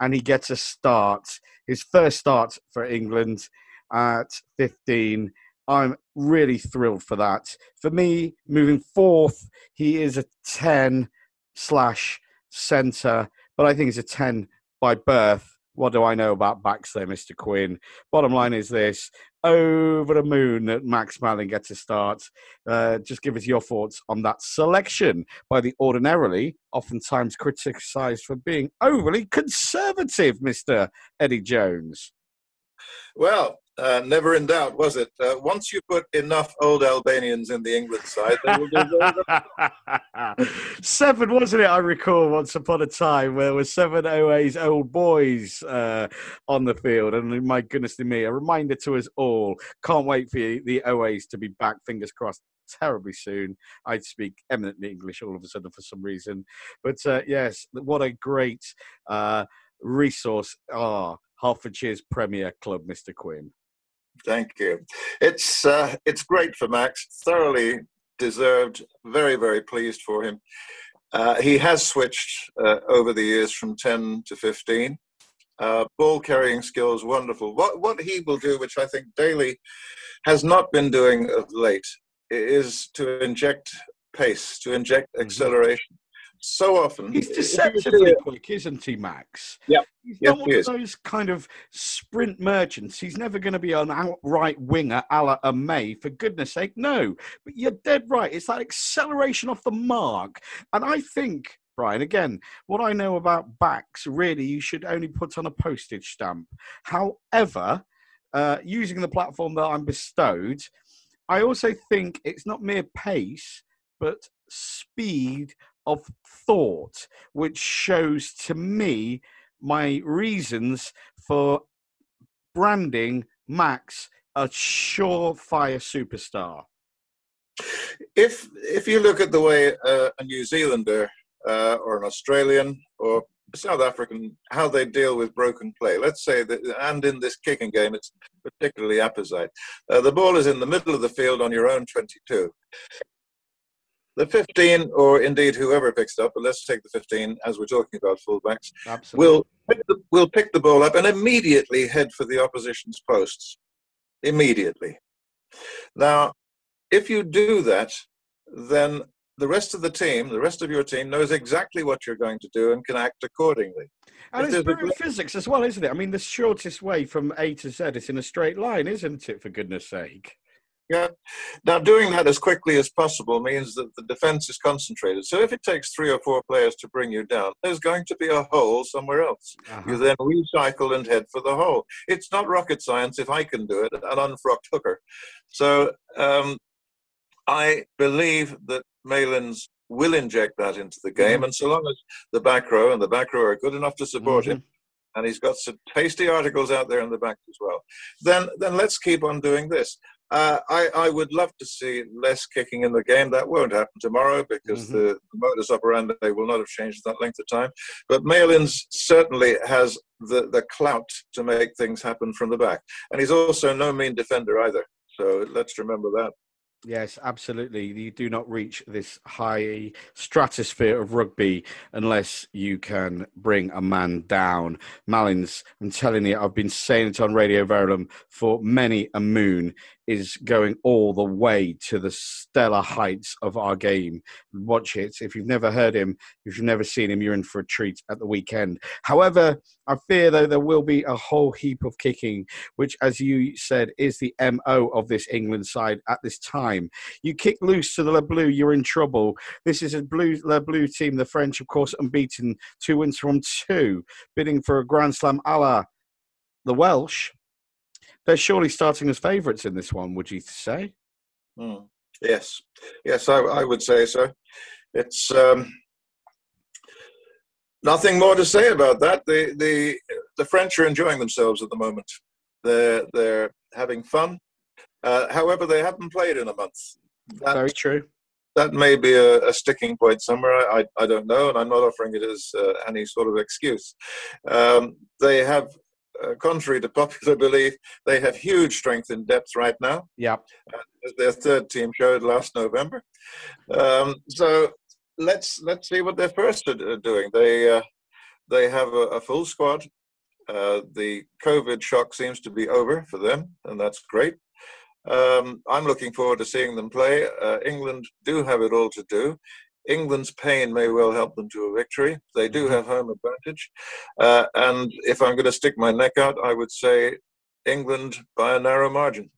and 0.01 0.13
he 0.13 0.19
gets 0.19 0.49
a 0.49 0.57
start, 0.57 1.39
his 1.67 1.83
first 1.83 2.19
start 2.19 2.57
for 2.71 2.85
England 2.85 3.47
at 3.93 4.27
15 4.57 5.31
I'm 5.67 5.95
really 6.15 6.57
thrilled 6.57 7.03
for 7.03 7.15
that. 7.15 7.55
For 7.81 7.89
me, 7.89 8.35
moving 8.45 8.79
fourth, 8.79 9.49
he 9.73 10.01
is 10.01 10.17
a 10.17 10.25
10 10.45 11.07
slash 11.55 12.19
centre, 12.49 13.29
but 13.55 13.65
I 13.65 13.73
think 13.73 13.87
he's 13.87 13.97
a 13.97 14.03
10 14.03 14.49
by 14.81 14.95
birth. 14.95 15.55
What 15.75 15.93
do 15.93 16.03
I 16.03 16.15
know 16.15 16.31
about 16.31 16.63
backs 16.63 16.91
there, 16.93 17.07
Mr. 17.07 17.35
Quinn? 17.35 17.79
Bottom 18.11 18.33
line 18.33 18.53
is 18.53 18.69
this 18.69 19.09
over 19.43 20.13
the 20.13 20.23
moon 20.23 20.65
that 20.65 20.83
Max 20.83 21.21
Malin 21.21 21.47
gets 21.47 21.71
a 21.71 21.75
start. 21.75 22.21
Uh, 22.67 22.99
just 22.99 23.21
give 23.21 23.35
us 23.35 23.47
your 23.47 23.61
thoughts 23.61 24.01
on 24.09 24.21
that 24.23 24.41
selection 24.41 25.25
by 25.49 25.61
the 25.61 25.73
ordinarily, 25.79 26.55
oftentimes 26.73 27.35
criticised 27.35 28.25
for 28.25 28.35
being 28.35 28.69
overly 28.81 29.25
conservative, 29.25 30.39
Mr. 30.39 30.89
Eddie 31.19 31.41
Jones. 31.41 32.11
Well, 33.15 33.59
uh, 33.77 34.01
never 34.05 34.35
in 34.35 34.45
doubt, 34.45 34.77
was 34.77 34.95
it? 34.95 35.09
Uh, 35.19 35.35
once 35.39 35.73
you 35.73 35.79
put 35.89 36.05
enough 36.13 36.53
old 36.61 36.83
Albanians 36.83 37.49
in 37.49 37.63
the 37.63 37.75
England 37.75 38.03
side, 38.03 38.37
will 38.45 38.67
do 38.67 40.45
Seven, 40.81 41.33
wasn't 41.33 41.63
it? 41.63 41.65
I 41.65 41.77
recall 41.77 42.29
once 42.29 42.53
upon 42.55 42.81
a 42.81 42.87
time 42.87 43.35
where 43.35 43.45
there 43.45 43.53
were 43.53 43.63
seven 43.63 44.05
OA's 44.05 44.55
old 44.57 44.91
boys 44.91 45.63
uh, 45.63 46.07
on 46.47 46.65
the 46.65 46.75
field. 46.75 47.13
And 47.13 47.43
my 47.43 47.61
goodness 47.61 47.95
to 47.95 48.03
me, 48.03 48.23
a 48.23 48.31
reminder 48.31 48.75
to 48.83 48.97
us 48.97 49.07
all. 49.15 49.55
Can't 49.83 50.05
wait 50.05 50.29
for 50.29 50.37
the 50.37 50.83
OAs 50.85 51.27
to 51.29 51.37
be 51.37 51.47
back, 51.47 51.77
fingers 51.85 52.11
crossed, 52.11 52.41
terribly 52.79 53.13
soon. 53.13 53.57
I'd 53.85 54.03
speak 54.03 54.33
eminently 54.49 54.91
English 54.91 55.21
all 55.21 55.35
of 55.35 55.43
a 55.43 55.47
sudden 55.47 55.71
for 55.71 55.81
some 55.81 56.01
reason. 56.01 56.45
But 56.83 56.97
uh, 57.05 57.21
yes, 57.25 57.67
what 57.71 58.01
a 58.01 58.11
great 58.11 58.63
uh, 59.09 59.45
resource 59.81 60.55
are 60.71 61.17
Hertfordshire's 61.41 62.01
Premier 62.01 62.53
Club, 62.61 62.81
Mr. 62.87 63.13
Quinn. 63.13 63.51
Thank 64.25 64.59
you. 64.59 64.85
It's 65.19 65.65
uh, 65.65 65.95
it's 66.05 66.23
great 66.23 66.55
for 66.55 66.67
Max. 66.67 67.07
Thoroughly 67.25 67.79
deserved. 68.19 68.83
Very 69.05 69.35
very 69.35 69.61
pleased 69.61 70.01
for 70.01 70.23
him. 70.23 70.41
Uh, 71.13 71.41
he 71.41 71.57
has 71.57 71.85
switched 71.85 72.51
uh, 72.63 72.79
over 72.87 73.11
the 73.13 73.23
years 73.23 73.51
from 73.51 73.75
10 73.75 74.23
to 74.27 74.35
15. 74.35 74.97
Uh, 75.59 75.85
ball 75.97 76.19
carrying 76.19 76.61
skills, 76.61 77.03
wonderful. 77.03 77.55
What 77.55 77.79
what 77.79 78.01
he 78.01 78.21
will 78.25 78.37
do, 78.37 78.57
which 78.57 78.77
I 78.77 78.85
think 78.85 79.07
Daly 79.15 79.59
has 80.25 80.43
not 80.43 80.71
been 80.71 80.89
doing 80.89 81.29
of 81.29 81.45
late, 81.51 81.85
is 82.29 82.89
to 82.93 83.23
inject 83.23 83.69
pace, 84.15 84.59
to 84.59 84.73
inject 84.73 85.07
mm-hmm. 85.15 85.21
So 86.41 86.83
often. 86.83 87.13
He's 87.13 87.29
deceptively 87.29 88.15
quick, 88.21 88.49
isn't 88.49 88.83
he, 88.83 88.95
Max? 88.95 89.59
Yeah. 89.67 89.81
He's 90.03 90.17
yes, 90.19 90.29
not 90.35 90.39
one 90.39 90.55
of 90.55 90.65
those 90.65 90.95
kind 90.95 91.29
of 91.29 91.47
sprint 91.71 92.39
merchants. 92.39 92.99
He's 92.99 93.17
never 93.17 93.39
going 93.39 93.53
to 93.53 93.59
be 93.59 93.73
an 93.73 93.91
outright 93.91 94.59
winger 94.59 95.03
a 95.09 95.23
la 95.23 95.37
a 95.43 95.53
May, 95.53 95.93
for 95.93 96.09
goodness 96.09 96.53
sake. 96.53 96.73
No. 96.75 97.15
But 97.45 97.55
you're 97.55 97.77
dead 97.83 98.03
right. 98.09 98.33
It's 98.33 98.47
that 98.47 98.59
acceleration 98.59 99.49
off 99.49 99.63
the 99.63 99.71
mark. 99.71 100.41
And 100.73 100.83
I 100.83 100.99
think, 101.01 101.57
Brian, 101.77 102.01
again, 102.01 102.39
what 102.65 102.81
I 102.81 102.91
know 102.91 103.15
about 103.15 103.59
backs, 103.59 104.07
really, 104.07 104.43
you 104.43 104.59
should 104.59 104.83
only 104.83 105.07
put 105.07 105.37
on 105.37 105.45
a 105.45 105.51
postage 105.51 106.13
stamp. 106.13 106.47
However, 106.83 107.83
uh, 108.33 108.57
using 108.63 108.99
the 108.99 109.07
platform 109.07 109.53
that 109.55 109.65
I'm 109.65 109.85
bestowed, 109.85 110.61
I 111.29 111.43
also 111.43 111.73
think 111.89 112.19
it's 112.23 112.47
not 112.47 112.63
mere 112.63 112.83
pace, 112.95 113.63
but 113.99 114.27
speed 114.49 115.53
of 115.85 116.05
thought, 116.45 117.07
which 117.33 117.57
shows 117.57 118.33
to 118.33 118.55
me 118.55 119.21
my 119.61 120.01
reasons 120.03 120.93
for 121.17 121.61
branding 122.53 123.25
Max 123.47 124.09
a 124.35 124.47
surefire 124.47 125.77
superstar. 125.77 126.63
If 128.15 128.47
if 128.55 128.87
you 128.87 128.99
look 128.99 129.19
at 129.19 129.31
the 129.31 129.41
way 129.41 129.75
uh, 129.85 130.09
a 130.19 130.23
New 130.23 130.45
Zealander 130.45 131.09
uh, 131.47 131.75
or 131.75 131.97
an 131.97 132.05
Australian 132.05 132.81
or 132.97 133.23
South 133.53 133.81
African 133.81 134.37
how 134.51 134.69
they 134.69 134.85
deal 134.85 135.17
with 135.17 135.35
broken 135.35 135.73
play, 135.79 135.97
let's 135.97 136.23
say 136.23 136.43
that, 136.43 136.61
and 136.79 137.03
in 137.03 137.19
this 137.19 137.35
kicking 137.35 137.69
game, 137.69 137.93
it's 137.93 138.13
particularly 138.43 138.99
apposite. 138.99 139.51
Uh, 139.89 139.99
the 140.01 140.11
ball 140.11 140.37
is 140.37 140.47
in 140.47 140.59
the 140.59 140.65
middle 140.65 140.95
of 140.95 141.01
the 141.01 141.09
field 141.09 141.41
on 141.41 141.51
your 141.51 141.69
own 141.69 141.85
22 141.85 142.51
the 144.17 144.25
15, 144.25 144.91
or 144.93 145.21
indeed 145.21 145.55
whoever 145.55 145.91
picks 145.91 146.17
it 146.17 146.23
up, 146.23 146.31
but 146.35 146.43
let's 146.43 146.65
take 146.65 146.83
the 146.83 146.89
15 146.89 147.37
as 147.45 147.57
we're 147.57 147.65
talking 147.65 147.99
about 148.03 148.19
fullbacks, 148.27 148.71
Absolutely. 148.85 149.27
will 149.27 149.47
pick 149.69 149.87
the, 149.87 149.95
will 150.11 150.29
pick 150.29 150.51
the 150.51 150.59
ball 150.59 150.83
up 150.83 150.95
and 150.95 151.07
immediately 151.07 151.87
head 151.87 152.11
for 152.11 152.25
the 152.25 152.41
opposition's 152.41 153.01
posts. 153.09 153.57
Immediately. 154.23 154.99
Now, 155.95 156.33
if 156.91 157.09
you 157.09 157.23
do 157.23 157.61
that, 157.63 157.93
then 158.53 159.01
the 159.37 159.47
rest 159.47 159.73
of 159.73 159.81
the 159.81 159.89
team, 159.89 160.29
the 160.29 160.39
rest 160.39 160.61
of 160.61 160.69
your 160.69 160.83
team, 160.83 161.09
knows 161.09 161.31
exactly 161.31 161.83
what 161.83 162.05
you're 162.05 162.15
going 162.15 162.37
to 162.39 162.49
do 162.53 162.73
and 162.73 162.85
can 162.85 162.95
act 162.95 163.23
accordingly. 163.23 163.89
And 164.33 164.47
if 164.47 164.53
it's 164.53 164.63
brute 164.63 164.95
physics 164.97 165.35
as 165.35 165.47
well, 165.47 165.63
isn't 165.63 165.83
it? 165.83 165.89
I 165.89 165.93
mean, 165.93 166.11
the 166.11 166.19
shortest 166.19 166.81
way 166.81 167.05
from 167.05 167.33
A 167.37 167.55
to 167.55 167.69
Z 167.69 167.83
is 167.95 168.09
in 168.09 168.17
a 168.17 168.23
straight 168.23 168.57
line, 168.57 168.87
isn't 168.87 169.27
it? 169.27 169.41
For 169.41 169.49
goodness' 169.49 169.89
sake. 169.89 170.37
Yeah. 170.91 171.07
Now, 171.63 171.79
doing 171.79 172.11
that 172.11 172.27
as 172.27 172.37
quickly 172.37 172.77
as 172.77 172.89
possible 172.89 173.39
means 173.39 173.75
that 173.75 173.95
the 173.95 174.03
defense 174.03 174.49
is 174.49 174.57
concentrated. 174.57 175.25
So, 175.25 175.41
if 175.41 175.53
it 175.53 175.63
takes 175.63 175.93
three 175.93 176.11
or 176.11 176.19
four 176.19 176.43
players 176.49 176.75
to 176.75 176.89
bring 176.89 177.11
you 177.13 177.25
down, 177.25 177.53
there's 177.63 177.79
going 177.79 178.03
to 178.07 178.15
be 178.17 178.27
a 178.27 178.43
hole 178.51 178.83
somewhere 178.83 179.23
else. 179.23 179.55
Uh-huh. 179.69 179.83
You 179.87 179.97
then 179.97 180.15
recycle 180.19 180.93
and 180.93 181.07
head 181.07 181.25
for 181.31 181.41
the 181.41 181.55
hole. 181.55 181.85
It's 182.09 182.29
not 182.31 182.49
rocket 182.49 182.81
science 182.81 183.19
if 183.19 183.29
I 183.29 183.45
can 183.45 183.67
do 183.67 183.85
it, 183.85 183.93
an 183.93 184.19
unfrocked 184.19 184.67
hooker. 184.71 184.99
So, 185.47 185.93
um, 186.17 186.57
I 187.47 187.85
believe 187.97 188.57
that 188.67 188.83
Malins 189.05 189.69
will 189.87 190.13
inject 190.13 190.53
that 190.57 190.77
into 190.77 190.99
the 191.03 191.11
game. 191.11 191.37
Mm-hmm. 191.37 191.43
And 191.45 191.55
so 191.55 191.67
long 191.67 191.85
as 191.89 191.97
the 192.33 192.41
back 192.41 192.69
row 192.71 192.91
and 192.91 193.01
the 193.01 193.07
back 193.07 193.33
row 193.33 193.43
are 193.43 193.55
good 193.55 193.75
enough 193.75 193.95
to 193.95 194.05
support 194.05 194.43
mm-hmm. 194.43 194.53
him, 194.53 194.63
and 195.15 195.25
he's 195.25 195.39
got 195.39 195.57
some 195.57 195.77
tasty 195.93 196.27
articles 196.27 196.71
out 196.71 196.87
there 196.89 197.01
in 197.01 197.09
the 197.09 197.17
back 197.17 197.37
as 197.49 197.55
well, 197.59 197.83
then, 198.21 198.47
then 198.57 198.75
let's 198.75 198.97
keep 198.97 199.23
on 199.23 199.41
doing 199.41 199.69
this. 199.69 199.97
Uh, 200.31 200.59
I, 200.69 200.89
I, 200.95 201.09
would 201.09 201.33
love 201.33 201.51
to 201.59 201.65
see 201.65 202.05
less 202.15 202.45
kicking 202.45 202.83
in 202.83 202.93
the 202.93 203.03
game. 203.03 203.31
That 203.31 203.49
won't 203.49 203.73
happen 203.73 203.99
tomorrow 203.99 204.45
because 204.49 204.85
mm-hmm. 204.85 204.93
the, 204.93 205.03
the, 205.13 205.19
modus 205.35 205.69
operandi 205.69 206.15
will 206.31 206.47
not 206.47 206.59
have 206.59 206.67
changed 206.67 207.01
that 207.05 207.19
length 207.19 207.39
of 207.39 207.47
time. 207.47 207.69
But 208.07 208.23
Malins 208.23 208.87
certainly 208.91 209.55
has 209.67 209.97
the, 210.21 210.47
the 210.49 210.63
clout 210.71 211.09
to 211.33 211.43
make 211.43 211.71
things 211.75 212.01
happen 212.01 212.31
from 212.33 212.49
the 212.49 212.57
back. 212.57 212.79
And 213.11 213.19
he's 213.19 213.31
also 213.31 213.75
no 213.75 213.91
mean 213.91 214.15
defender 214.15 214.61
either. 214.61 214.85
So 215.19 215.45
let's 215.51 215.77
remember 215.77 216.09
that. 216.11 216.31
Yes, 216.83 217.19
absolutely. 217.21 217.85
You 217.85 218.09
do 218.09 218.27
not 218.27 218.49
reach 218.49 218.83
this 218.87 219.19
high 219.27 219.91
stratosphere 220.15 220.99
of 220.99 221.13
rugby 221.13 221.63
unless 221.93 222.47
you 222.53 222.79
can 222.79 223.27
bring 223.35 223.69
a 223.69 223.81
man 223.81 224.23
down. 224.25 224.79
Malins, 225.05 225.63
I'm 225.79 225.91
telling 225.91 226.25
you, 226.25 226.39
I've 226.39 226.55
been 226.55 226.69
saying 226.69 227.09
it 227.09 227.21
on 227.21 227.35
Radio 227.35 227.65
Verulam 227.65 228.09
for 228.29 228.59
many 228.63 229.09
a 229.13 229.19
moon 229.19 229.75
is 230.11 230.35
going 230.43 230.75
all 230.83 231.13
the 231.13 231.23
way 231.23 231.73
to 231.87 231.97
the 231.97 232.11
stellar 232.11 232.81
heights 232.81 233.33
of 233.41 233.55
our 233.55 233.77
game. 233.77 234.21
Watch 234.53 234.97
it. 234.97 235.15
If 235.21 235.35
you've 235.35 235.47
never 235.47 235.71
heard 235.71 235.95
him, 235.95 236.17
if 236.45 236.57
you've 236.57 236.65
never 236.65 236.83
seen 236.83 237.09
him, 237.09 237.21
you're 237.21 237.33
in 237.33 237.43
for 237.43 237.59
a 237.59 237.65
treat 237.65 238.01
at 238.11 238.19
the 238.19 238.25
weekend. 238.25 238.79
However, 239.03 239.61
I 239.87 239.95
fear 240.09 240.29
though 240.29 240.47
there 240.47 240.59
will 240.59 240.83
be 240.83 241.03
a 241.03 241.15
whole 241.15 241.53
heap 241.53 241.85
of 241.85 241.97
kicking, 241.97 242.45
which, 242.75 242.97
as 243.01 243.21
you 243.21 243.55
said, 243.55 243.91
is 243.97 244.17
the 244.17 244.35
MO 244.41 244.87
of 244.93 245.07
this 245.07 245.27
England 245.31 245.65
side 245.65 245.99
at 246.09 246.19
this 246.23 246.37
time. 246.39 246.89
You 247.23 247.33
kick 247.33 247.57
loose 247.61 247.95
to 247.95 248.03
the 248.03 248.11
Le 248.11 248.21
Bleu, 248.21 248.47
you're 248.47 248.73
in 248.73 248.83
trouble. 248.83 249.37
This 249.63 249.81
is 249.81 249.93
a 249.93 250.03
blue 250.03 250.37
Le 250.43 250.59
Bleu 250.59 250.87
team, 250.87 251.15
the 251.15 251.25
French, 251.25 251.61
of 251.61 251.67
course, 251.67 251.95
unbeaten, 251.99 252.57
two 252.81 252.97
wins 252.97 253.17
from 253.17 253.39
two, 253.65 254.03
bidding 254.35 254.61
for 254.61 254.79
a 254.79 254.85
Grand 254.85 255.15
Slam 255.15 255.39
a 255.45 255.57
la 255.57 255.83
the 256.65 256.73
Welsh 256.73 257.31
they're 258.25 258.37
surely 258.37 258.69
starting 258.69 259.09
as 259.09 259.19
favourites 259.19 259.65
in 259.65 259.73
this 259.73 259.91
one. 259.91 260.15
Would 260.15 260.31
you 260.31 260.39
say? 260.39 260.93
Mm. 261.59 261.87
Yes, 262.21 262.61
yes, 263.03 263.27
I, 263.29 263.39
I, 263.39 263.63
would 263.63 263.81
say 263.81 264.05
so. 264.05 264.31
It's 264.93 265.31
um, 265.31 265.73
nothing 267.83 268.19
more 268.19 268.35
to 268.35 268.45
say 268.45 268.69
about 268.69 268.99
that. 268.99 269.23
The 269.25 269.55
the 269.57 269.97
the 270.37 270.45
French 270.45 270.77
are 270.77 270.85
enjoying 270.85 271.19
themselves 271.19 271.63
at 271.63 271.69
the 271.69 271.77
moment. 271.77 272.09
They're 272.63 273.05
they're 273.13 273.51
having 273.73 274.03
fun. 274.03 274.37
Uh, 275.03 275.33
however, 275.33 275.65
they 275.65 275.81
haven't 275.81 276.11
played 276.11 276.37
in 276.37 276.47
a 276.47 276.53
month. 276.53 276.77
That, 277.39 277.53
Very 277.55 277.71
true. 277.71 278.03
that 278.55 278.73
may 278.73 278.95
be 278.95 279.13
a, 279.13 279.47
a 279.47 279.53
sticking 279.53 279.97
point 279.97 280.21
somewhere. 280.21 280.69
I, 280.71 280.85
I, 280.97 281.05
don't 281.05 281.27
know, 281.27 281.49
and 281.49 281.57
I'm 281.57 281.69
not 281.69 281.83
offering 281.83 282.13
it 282.15 282.23
as 282.23 282.51
uh, 282.57 282.73
any 282.87 283.05
sort 283.05 283.27
of 283.27 283.37
excuse. 283.37 283.95
Um, 284.47 284.97
they 285.19 285.43
have, 285.43 285.69
uh, 286.23 286.35
contrary 286.35 286.81
to 286.81 286.89
popular 286.89 287.35
belief, 287.45 287.73
they 288.05 288.19
have 288.19 288.35
huge 288.35 288.77
strength 288.77 289.09
in 289.09 289.25
depth 289.25 289.55
right 289.55 289.75
now. 289.81 290.07
Yeah, 290.17 290.37
as 291.05 291.13
their 291.17 291.31
third 291.31 291.69
team 291.69 291.91
showed 291.93 292.23
last 292.23 292.55
November. 292.55 293.03
Um, 293.71 294.15
so 294.29 294.71
let's 295.17 295.61
let's 295.61 295.89
see 295.89 296.01
what 296.01 296.17
their 296.17 296.29
first 296.29 296.67
are 296.67 296.97
doing. 296.97 297.29
They 297.33 297.69
uh, 297.69 297.81
they 298.49 298.69
have 298.69 298.89
a, 298.89 299.07
a 299.17 299.21
full 299.21 299.45
squad. 299.45 299.85
Uh, 300.49 300.81
the 300.93 301.23
COVID 301.45 301.81
shock 301.81 302.13
seems 302.13 302.39
to 302.41 302.49
be 302.49 302.67
over 302.67 303.05
for 303.09 303.19
them, 303.19 303.55
and 303.65 303.79
that's 303.79 304.03
great. 304.09 304.35
Um, 305.09 305.63
I'm 305.67 305.85
looking 305.85 306.13
forward 306.13 306.39
to 306.39 306.45
seeing 306.45 306.75
them 306.75 306.89
play. 306.89 307.27
Uh, 307.41 307.59
England 307.65 308.05
do 308.25 308.43
have 308.43 308.61
it 308.61 308.73
all 308.73 308.89
to 308.89 309.03
do. 309.09 309.37
England's 309.87 310.31
pain 310.31 310.73
may 310.73 310.87
well 310.87 311.11
help 311.11 311.35
them 311.35 311.49
to 311.49 311.65
a 311.65 311.75
victory. 311.75 312.19
They 312.35 312.49
do 312.49 312.65
mm-hmm. 312.65 312.73
have 312.73 312.85
home 312.85 313.09
advantage. 313.09 313.71
Uh, 314.19 314.45
and 314.55 314.91
if 315.03 315.21
I'm 315.21 315.35
going 315.35 315.45
to 315.45 315.51
stick 315.51 315.75
my 315.77 315.91
neck 315.91 316.13
out, 316.17 316.37
I 316.43 316.53
would 316.53 316.71
say 316.71 317.17
England 317.65 318.19
by 318.35 318.55
a 318.55 318.59
narrow 318.59 318.89
margin. 318.89 319.29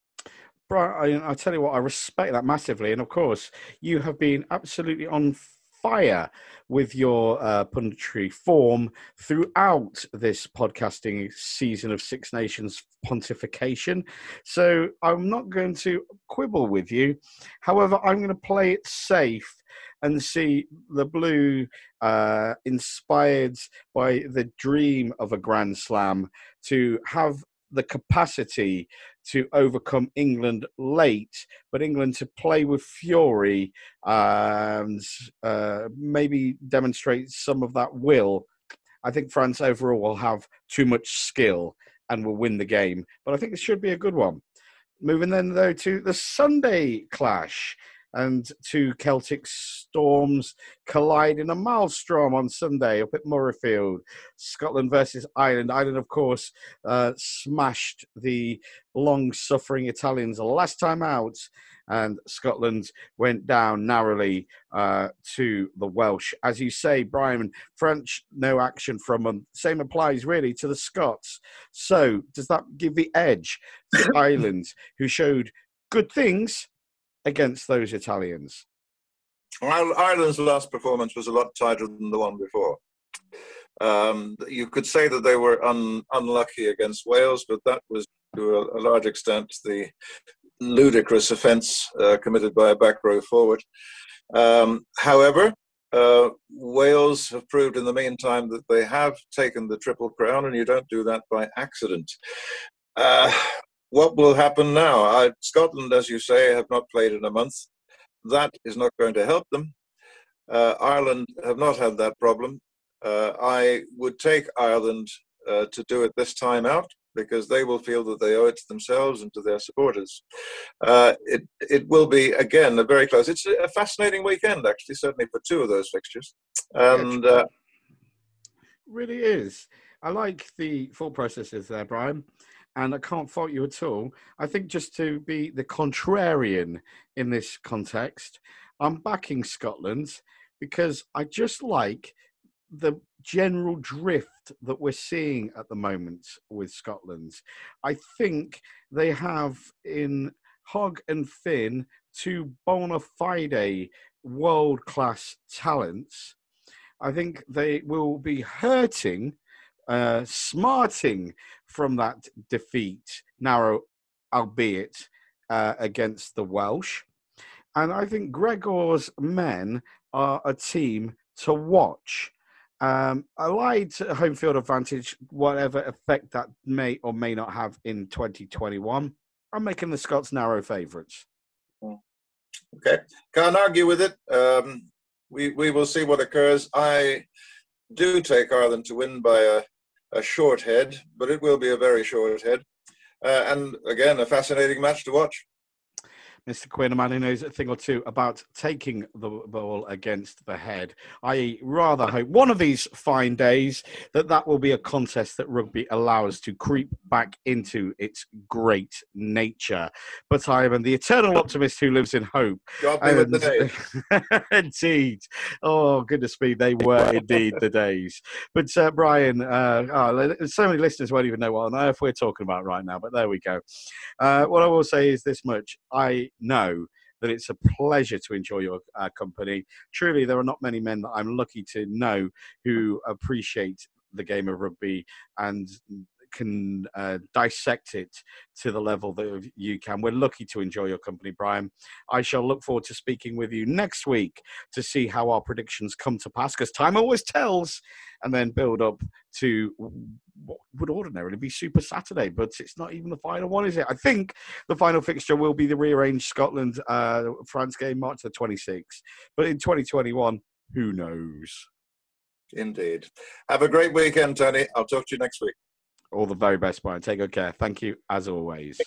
Brian, 0.69 1.21
I, 1.21 1.32
I 1.32 1.34
tell 1.34 1.53
you 1.53 1.62
what, 1.62 1.75
I 1.75 1.77
respect 1.77 2.34
that 2.34 2.45
massively. 2.45 2.91
And 2.91 3.01
of 3.01 3.10
course, 3.10 3.51
you 3.82 3.99
have 3.99 4.17
been 4.17 4.45
absolutely 4.51 5.08
on 5.08 5.36
fire 5.82 6.29
with 6.73 6.95
your 6.95 7.41
uh, 7.41 7.63
punditry 7.65 8.33
form 8.33 8.91
throughout 9.19 10.03
this 10.12 10.47
podcasting 10.47 11.31
season 11.31 11.91
of 11.91 12.01
Six 12.01 12.33
Nations 12.33 12.83
pontification. 13.05 14.03
So 14.43 14.89
I'm 15.03 15.29
not 15.29 15.49
going 15.49 15.75
to 15.75 16.03
quibble 16.27 16.65
with 16.67 16.91
you. 16.91 17.15
However, 17.62 17.99
I'm 18.03 18.17
going 18.17 18.29
to 18.29 18.36
play 18.36 18.71
it 18.71 18.88
safe 18.88 19.55
and 20.01 20.21
see 20.21 20.65
the 20.89 21.05
blue 21.05 21.67
uh, 22.01 22.55
inspired 22.65 23.55
by 23.93 24.23
the 24.31 24.51
dream 24.57 25.13
of 25.19 25.31
a 25.31 25.38
Grand 25.38 25.77
Slam 25.77 26.29
to 26.63 26.99
have 27.05 27.36
the 27.73 27.83
capacity 27.83 28.88
to 29.25 29.47
overcome 29.53 30.12
England 30.15 30.65
late, 30.77 31.45
but 31.71 31.81
England 31.81 32.15
to 32.17 32.25
play 32.38 32.65
with 32.65 32.81
fury 32.81 33.73
and 34.05 35.01
uh, 35.43 35.83
maybe 35.97 36.55
demonstrate 36.67 37.29
some 37.29 37.63
of 37.63 37.73
that 37.73 37.93
will. 37.93 38.45
I 39.03 39.12
think 39.12 39.31
France 39.31 39.59
overall 39.62 40.01
will 40.01 40.15
have 40.15 40.47
too 40.69 40.86
much 40.86 41.09
skill 41.09 41.75
and 42.09 42.25
will 42.25 42.38
win 42.38 42.57
the 42.57 42.65
game, 42.65 43.05
but 43.25 43.33
I 43.33 43.38
think 43.38 43.53
it 43.53 43.59
should 43.59 43.81
be 43.81 43.91
a 43.91 43.97
good 43.97 44.15
one. 44.15 44.41
Moving 45.01 45.29
then, 45.29 45.53
though, 45.53 45.73
to 45.73 45.99
the 45.99 46.13
Sunday 46.13 47.05
clash 47.12 47.75
and 48.13 48.49
two 48.63 48.93
Celtic 48.99 49.47
storms 49.47 50.56
collide 50.86 51.39
in 51.39 51.49
a 51.49 51.56
maelstrom 51.56 52.34
on 52.34 52.49
Sunday 52.49 53.02
up 53.02 53.10
at 53.13 53.26
Murrayfield. 53.26 53.99
Scotland 54.38 54.91
versus 54.91 55.26
Ireland. 55.36 55.71
Ireland, 55.71 55.97
of 55.97 56.08
course, 56.08 56.52
uh, 56.86 57.13
smashed 57.17 58.06
the 58.15 58.62
long 58.93 59.34
suffering 59.34 59.88
Italians 59.88 60.39
last 60.39 60.80
time 60.80 61.02
out. 61.02 61.38
And 61.89 62.17
Scotland 62.28 62.89
went 63.17 63.45
down 63.45 63.86
narrowly 63.86 64.47
uh, 64.71 65.10
to 65.36 65.69
the 65.78 65.88
Welsh. 65.88 66.34
As 66.43 66.62
you 66.62 66.69
say, 66.69 67.04
Brian, 67.04 67.52
French, 67.76 68.23
no 68.34 68.62
action 68.62 68.97
from 68.99 69.23
them. 69.23 69.45
Same 69.54 69.82
applies 69.82 70.26
really 70.26 70.54
to 70.56 70.67
the 70.69 70.78
Scots. 70.78 71.41
So, 71.71 72.21
does 72.34 72.47
that 72.47 72.63
give 72.78 72.95
the 72.95 73.12
edge 73.15 73.60
to 73.95 74.12
Ireland, 74.15 74.65
who 74.97 75.10
showed 75.10 75.52
good 75.91 76.10
things 76.10 76.69
against 77.25 77.67
those 77.67 77.93
Italians? 77.93 78.65
Ireland's 79.62 80.39
last 80.39 80.71
performance 80.71 81.15
was 81.15 81.27
a 81.27 81.31
lot 81.31 81.55
tighter 81.57 81.88
than 81.88 82.12
the 82.12 82.19
one 82.19 82.38
before. 82.38 82.77
Um, 83.81 84.36
you 84.47 84.67
could 84.67 84.86
say 84.86 85.07
that 85.07 85.23
they 85.23 85.36
were 85.36 85.63
un, 85.63 86.03
unlucky 86.13 86.67
against 86.67 87.03
Wales, 87.05 87.45
but 87.47 87.59
that 87.65 87.81
was 87.89 88.05
to 88.36 88.55
a, 88.55 88.79
a 88.79 88.81
large 88.81 89.05
extent 89.05 89.53
the 89.63 89.89
ludicrous 90.59 91.31
offence 91.31 91.88
uh, 91.99 92.17
committed 92.17 92.53
by 92.55 92.69
a 92.69 92.75
back 92.75 92.97
row 93.03 93.21
forward. 93.21 93.62
Um, 94.33 94.86
however, 94.97 95.53
uh, 95.91 96.29
Wales 96.49 97.29
have 97.29 97.47
proved 97.49 97.77
in 97.77 97.86
the 97.86 97.93
meantime 97.93 98.49
that 98.49 98.63
they 98.67 98.83
have 98.83 99.15
taken 99.31 99.67
the 99.67 99.77
Triple 99.77 100.09
Crown, 100.09 100.45
and 100.45 100.55
you 100.55 100.65
don't 100.65 100.88
do 100.89 101.03
that 101.03 101.23
by 101.29 101.49
accident. 101.55 102.12
Uh, 102.95 103.31
what 103.93 104.17
will 104.17 104.34
happen 104.34 104.73
now? 104.73 105.03
I, 105.03 105.32
Scotland, 105.39 105.93
as 105.93 106.10
you 106.10 106.17
say, 106.17 106.51
have 106.51 106.65
not 106.71 106.89
played 106.89 107.13
in 107.13 107.25
a 107.25 107.29
month. 107.29 107.56
That 108.25 108.51
is 108.65 108.75
not 108.75 108.91
going 108.99 109.13
to 109.13 109.25
help 109.25 109.45
them. 109.51 109.75
Uh, 110.51 110.73
Ireland 110.82 111.27
have 111.45 111.60
not 111.60 111.77
had 111.77 111.99
that 111.99 112.17
problem. 112.17 112.60
Uh, 113.06 113.34
I 113.39 113.84
would 113.95 114.17
take 114.17 114.47
Ireland 114.58 115.10
uh, 115.47 115.65
to 115.71 115.84
do 115.88 116.03
it 116.06 116.12
this 116.17 116.34
time 116.34 116.65
out 116.65 116.89
because 117.13 117.47
they 117.47 117.63
will 117.63 117.77
feel 117.77 118.03
that 118.06 118.19
they 118.19 118.36
owe 118.36 118.47
it 118.47 118.58
to 118.58 118.67
themselves 118.67 119.21
and 119.21 119.32
to 119.36 119.43
their 119.43 119.60
supporters. 119.60 120.23
Uh, 120.84 121.13
it 121.25 121.43
it 121.60 121.88
will 121.88 122.08
be 122.08 122.32
again 122.32 122.79
a 122.79 122.84
very 122.84 123.06
close. 123.06 123.29
It's 123.29 123.45
a 123.45 123.67
fascinating 123.67 124.23
weekend, 124.23 124.65
actually, 124.65 124.95
certainly 124.95 125.27
for 125.29 125.39
two 125.47 125.62
of 125.62 125.69
those 125.69 125.89
fixtures, 125.89 126.34
and 126.73 127.23
uh, 127.23 127.45
really 128.88 129.19
is. 129.19 129.67
I 130.01 130.10
like 130.10 130.47
the 130.58 130.88
thought 130.95 131.13
processes 131.13 131.67
there, 131.67 131.86
Brian 131.86 132.23
and 132.75 132.93
I 132.95 132.97
can't 132.97 133.29
fault 133.29 133.51
you 133.51 133.63
at 133.63 133.83
all. 133.83 134.13
I 134.39 134.47
think 134.47 134.67
just 134.67 134.95
to 134.97 135.19
be 135.19 135.49
the 135.49 135.63
contrarian 135.63 136.79
in 137.15 137.29
this 137.29 137.57
context, 137.57 138.39
I'm 138.79 138.95
backing 138.95 139.43
Scotland 139.43 140.21
because 140.59 141.03
I 141.13 141.25
just 141.25 141.62
like 141.62 142.13
the 142.71 142.99
general 143.21 143.75
drift 143.75 144.51
that 144.62 144.81
we're 144.81 144.91
seeing 144.91 145.51
at 145.57 145.69
the 145.69 145.75
moment 145.75 146.27
with 146.49 146.71
Scotland. 146.71 147.33
I 147.83 147.97
think 148.17 148.62
they 148.91 149.12
have 149.12 149.57
in 149.86 150.31
Hogg 150.63 151.01
and 151.07 151.29
Finn 151.29 151.86
two 152.13 152.53
bona 152.65 152.99
fide 152.99 153.89
world 154.23 154.86
class 154.86 155.38
talents. 155.51 156.36
I 157.01 157.12
think 157.12 157.43
they 157.47 157.81
will 157.86 158.17
be 158.17 158.41
hurting 158.41 159.33
smarting 160.25 161.33
from 161.67 161.95
that 161.97 162.27
defeat, 162.49 163.23
narrow 163.39 163.81
albeit, 164.33 165.09
uh, 165.49 165.73
against 165.79 166.35
the 166.35 166.43
Welsh. 166.43 167.03
And 167.75 167.91
I 167.91 168.05
think 168.05 168.31
Gregor's 168.31 169.09
men 169.19 169.81
are 170.13 170.41
a 170.45 170.53
team 170.53 171.15
to 171.37 171.53
watch. 171.53 172.31
Um, 172.81 173.25
I 173.37 173.47
lied 173.47 173.93
home 173.93 174.35
field 174.35 174.57
advantage, 174.57 175.15
whatever 175.29 175.81
effect 175.83 176.31
that 176.31 176.47
may 176.65 176.99
or 177.01 177.13
may 177.13 177.33
not 177.33 177.53
have 177.53 177.79
in 177.85 178.07
2021. 178.07 179.13
I'm 179.53 179.63
making 179.63 179.91
the 179.91 179.97
Scots 179.97 180.31
narrow 180.31 180.61
favourites. 180.61 181.25
Okay, 182.77 183.03
can't 183.33 183.55
argue 183.55 183.85
with 183.85 184.01
it. 184.01 184.15
Um, 184.31 184.89
we 185.29 185.51
we 185.51 185.71
will 185.71 185.85
see 185.85 186.03
what 186.03 186.19
occurs. 186.19 186.69
I 186.73 187.25
do 187.93 188.21
take 188.21 188.51
Ireland 188.51 188.85
to 188.85 188.95
win 188.95 189.21
by 189.21 189.39
a 189.39 189.63
a 190.13 190.21
short 190.21 190.62
head, 190.62 191.02
but 191.17 191.30
it 191.30 191.41
will 191.41 191.58
be 191.58 191.69
a 191.69 191.78
very 191.78 192.04
short 192.04 192.41
head. 192.41 192.62
Uh, 193.23 193.43
and 193.47 193.76
again, 193.88 194.19
a 194.19 194.26
fascinating 194.26 194.82
match 194.82 195.04
to 195.06 195.12
watch. 195.12 195.45
Mr. 196.49 196.67
Quinn, 196.67 196.91
a 196.91 196.95
man 196.95 197.12
who 197.12 197.19
knows 197.19 197.41
a 197.41 197.49
thing 197.49 197.69
or 197.69 197.77
two 197.77 198.03
about 198.06 198.43
taking 198.53 199.06
the 199.15 199.29
ball 199.29 199.86
against 199.86 200.45
the 200.45 200.58
head. 200.58 200.93
I 201.23 201.58
rather 201.62 202.06
hope 202.06 202.27
one 202.27 202.51
of 202.51 202.58
these 202.58 202.86
fine 202.93 203.36
days 203.36 203.82
that 204.13 204.27
that 204.27 204.45
will 204.45 204.60
be 204.60 204.73
a 204.73 204.77
contest 204.77 205.38
that 205.38 205.47
rugby 205.47 205.88
allows 205.89 206.41
to 206.41 206.53
creep 206.53 206.89
back 207.06 207.38
into 207.45 207.93
its 207.97 208.25
great 208.49 208.93
nature. 209.15 209.89
But 210.29 210.49
I 210.49 210.65
am 210.65 210.82
the 210.84 210.93
eternal 210.93 211.38
optimist 211.38 211.79
who 211.79 211.91
lives 211.91 212.13
in 212.13 212.23
hope. 212.23 212.60
And, 213.01 213.41
indeed. 214.51 215.19
Oh, 215.62 216.01
goodness 216.01 216.36
me, 216.41 216.56
they 216.56 216.75
were 216.75 217.13
indeed 217.13 217.53
the 217.62 217.69
days. 217.69 218.21
But 218.53 218.75
uh, 218.75 218.91
Brian, 218.91 219.41
uh, 219.41 219.88
oh, 219.93 220.45
so 220.45 220.67
many 220.67 220.79
listeners 220.79 221.12
won't 221.12 221.25
even 221.25 221.39
know 221.39 221.53
what 221.53 221.73
on 221.73 221.75
earth 221.75 222.01
we're 222.01 222.12
talking 222.12 222.43
about 222.43 222.65
right 222.65 222.84
now, 222.84 222.99
but 222.99 223.13
there 223.13 223.29
we 223.29 223.39
go. 223.39 223.62
Uh, 224.19 224.43
what 224.45 224.62
I 224.62 224.67
will 224.67 224.84
say 224.84 225.08
is 225.10 225.23
this 225.23 225.45
much. 225.45 225.77
I 225.93 226.29
know 226.39 226.85
that 227.21 227.29
it's 227.29 227.49
a 227.49 227.55
pleasure 227.77 228.19
to 228.19 228.33
enjoy 228.33 228.59
your 228.59 228.79
uh, 228.95 229.09
company. 229.17 229.65
Truly, 229.93 230.25
there 230.25 230.37
are 230.37 230.43
not 230.43 230.61
many 230.61 230.79
men 230.79 231.01
that 231.01 231.11
I'm 231.15 231.37
lucky 231.37 231.63
to 231.71 231.85
know 231.87 232.29
who 232.65 233.01
appreciate 233.07 233.87
the 234.13 234.23
game 234.23 234.47
of 234.47 234.59
rugby 234.59 235.05
and 235.37 235.67
can 236.33 236.85
uh, 236.95 237.19
dissect 237.33 237.95
it 237.95 238.09
to 238.61 238.71
the 238.71 238.81
level 238.81 239.13
that 239.13 239.49
you 239.55 239.79
can. 239.79 240.01
We're 240.01 240.11
lucky 240.11 240.45
to 240.45 240.61
enjoy 240.61 240.85
your 240.85 240.97
company, 240.97 241.31
Brian. 241.31 241.71
I 242.11 242.21
shall 242.21 242.47
look 242.47 242.63
forward 242.63 242.83
to 242.85 242.93
speaking 242.93 243.37
with 243.37 243.51
you 243.51 243.65
next 243.65 244.07
week 244.07 244.41
to 244.73 244.83
see 244.83 245.07
how 245.07 245.29
our 245.29 245.41
predictions 245.41 245.95
come 245.95 246.17
to 246.19 246.29
pass, 246.29 246.55
because 246.55 246.71
time 246.71 246.97
always 246.97 247.23
tells, 247.23 247.81
and 248.23 248.33
then 248.33 248.51
build 248.51 248.81
up 248.81 249.01
to 249.39 249.73
what 250.45 250.57
would 250.79 250.89
ordinarily 250.89 251.37
be 251.37 251.49
Super 251.49 251.81
Saturday, 251.81 252.29
but 252.29 252.49
it's 252.59 252.77
not 252.77 252.93
even 252.93 253.09
the 253.09 253.17
final 253.17 253.49
one, 253.49 253.65
is 253.65 253.77
it? 253.77 253.85
I 253.89 253.95
think 253.95 254.33
the 254.67 254.75
final 254.75 255.01
fixture 255.01 255.35
will 255.35 255.53
be 255.53 255.67
the 255.67 255.75
rearranged 255.75 256.25
Scotland 256.25 256.81
uh, 256.87 257.25
France 257.47 257.75
game, 257.75 257.99
March 257.99 258.21
the 258.23 258.31
26th. 258.31 259.01
But 259.37 259.47
in 259.47 259.57
2021, 259.57 260.39
who 260.73 260.93
knows? 260.93 261.67
Indeed. 262.53 263.07
Have 263.49 263.61
a 263.61 263.69
great 263.69 263.93
weekend, 263.93 264.37
Tony. 264.37 264.67
I'll 264.75 264.85
talk 264.85 265.05
to 265.07 265.15
you 265.15 265.19
next 265.19 265.41
week. 265.41 265.55
All 266.13 266.26
the 266.26 266.36
very 266.36 266.58
best, 266.58 266.84
Brian. 266.84 267.02
Take 267.02 267.19
good 267.19 267.32
care. 267.32 267.54
Thank 267.60 267.82
you, 267.82 267.95
as 268.10 268.28
always. 268.28 268.80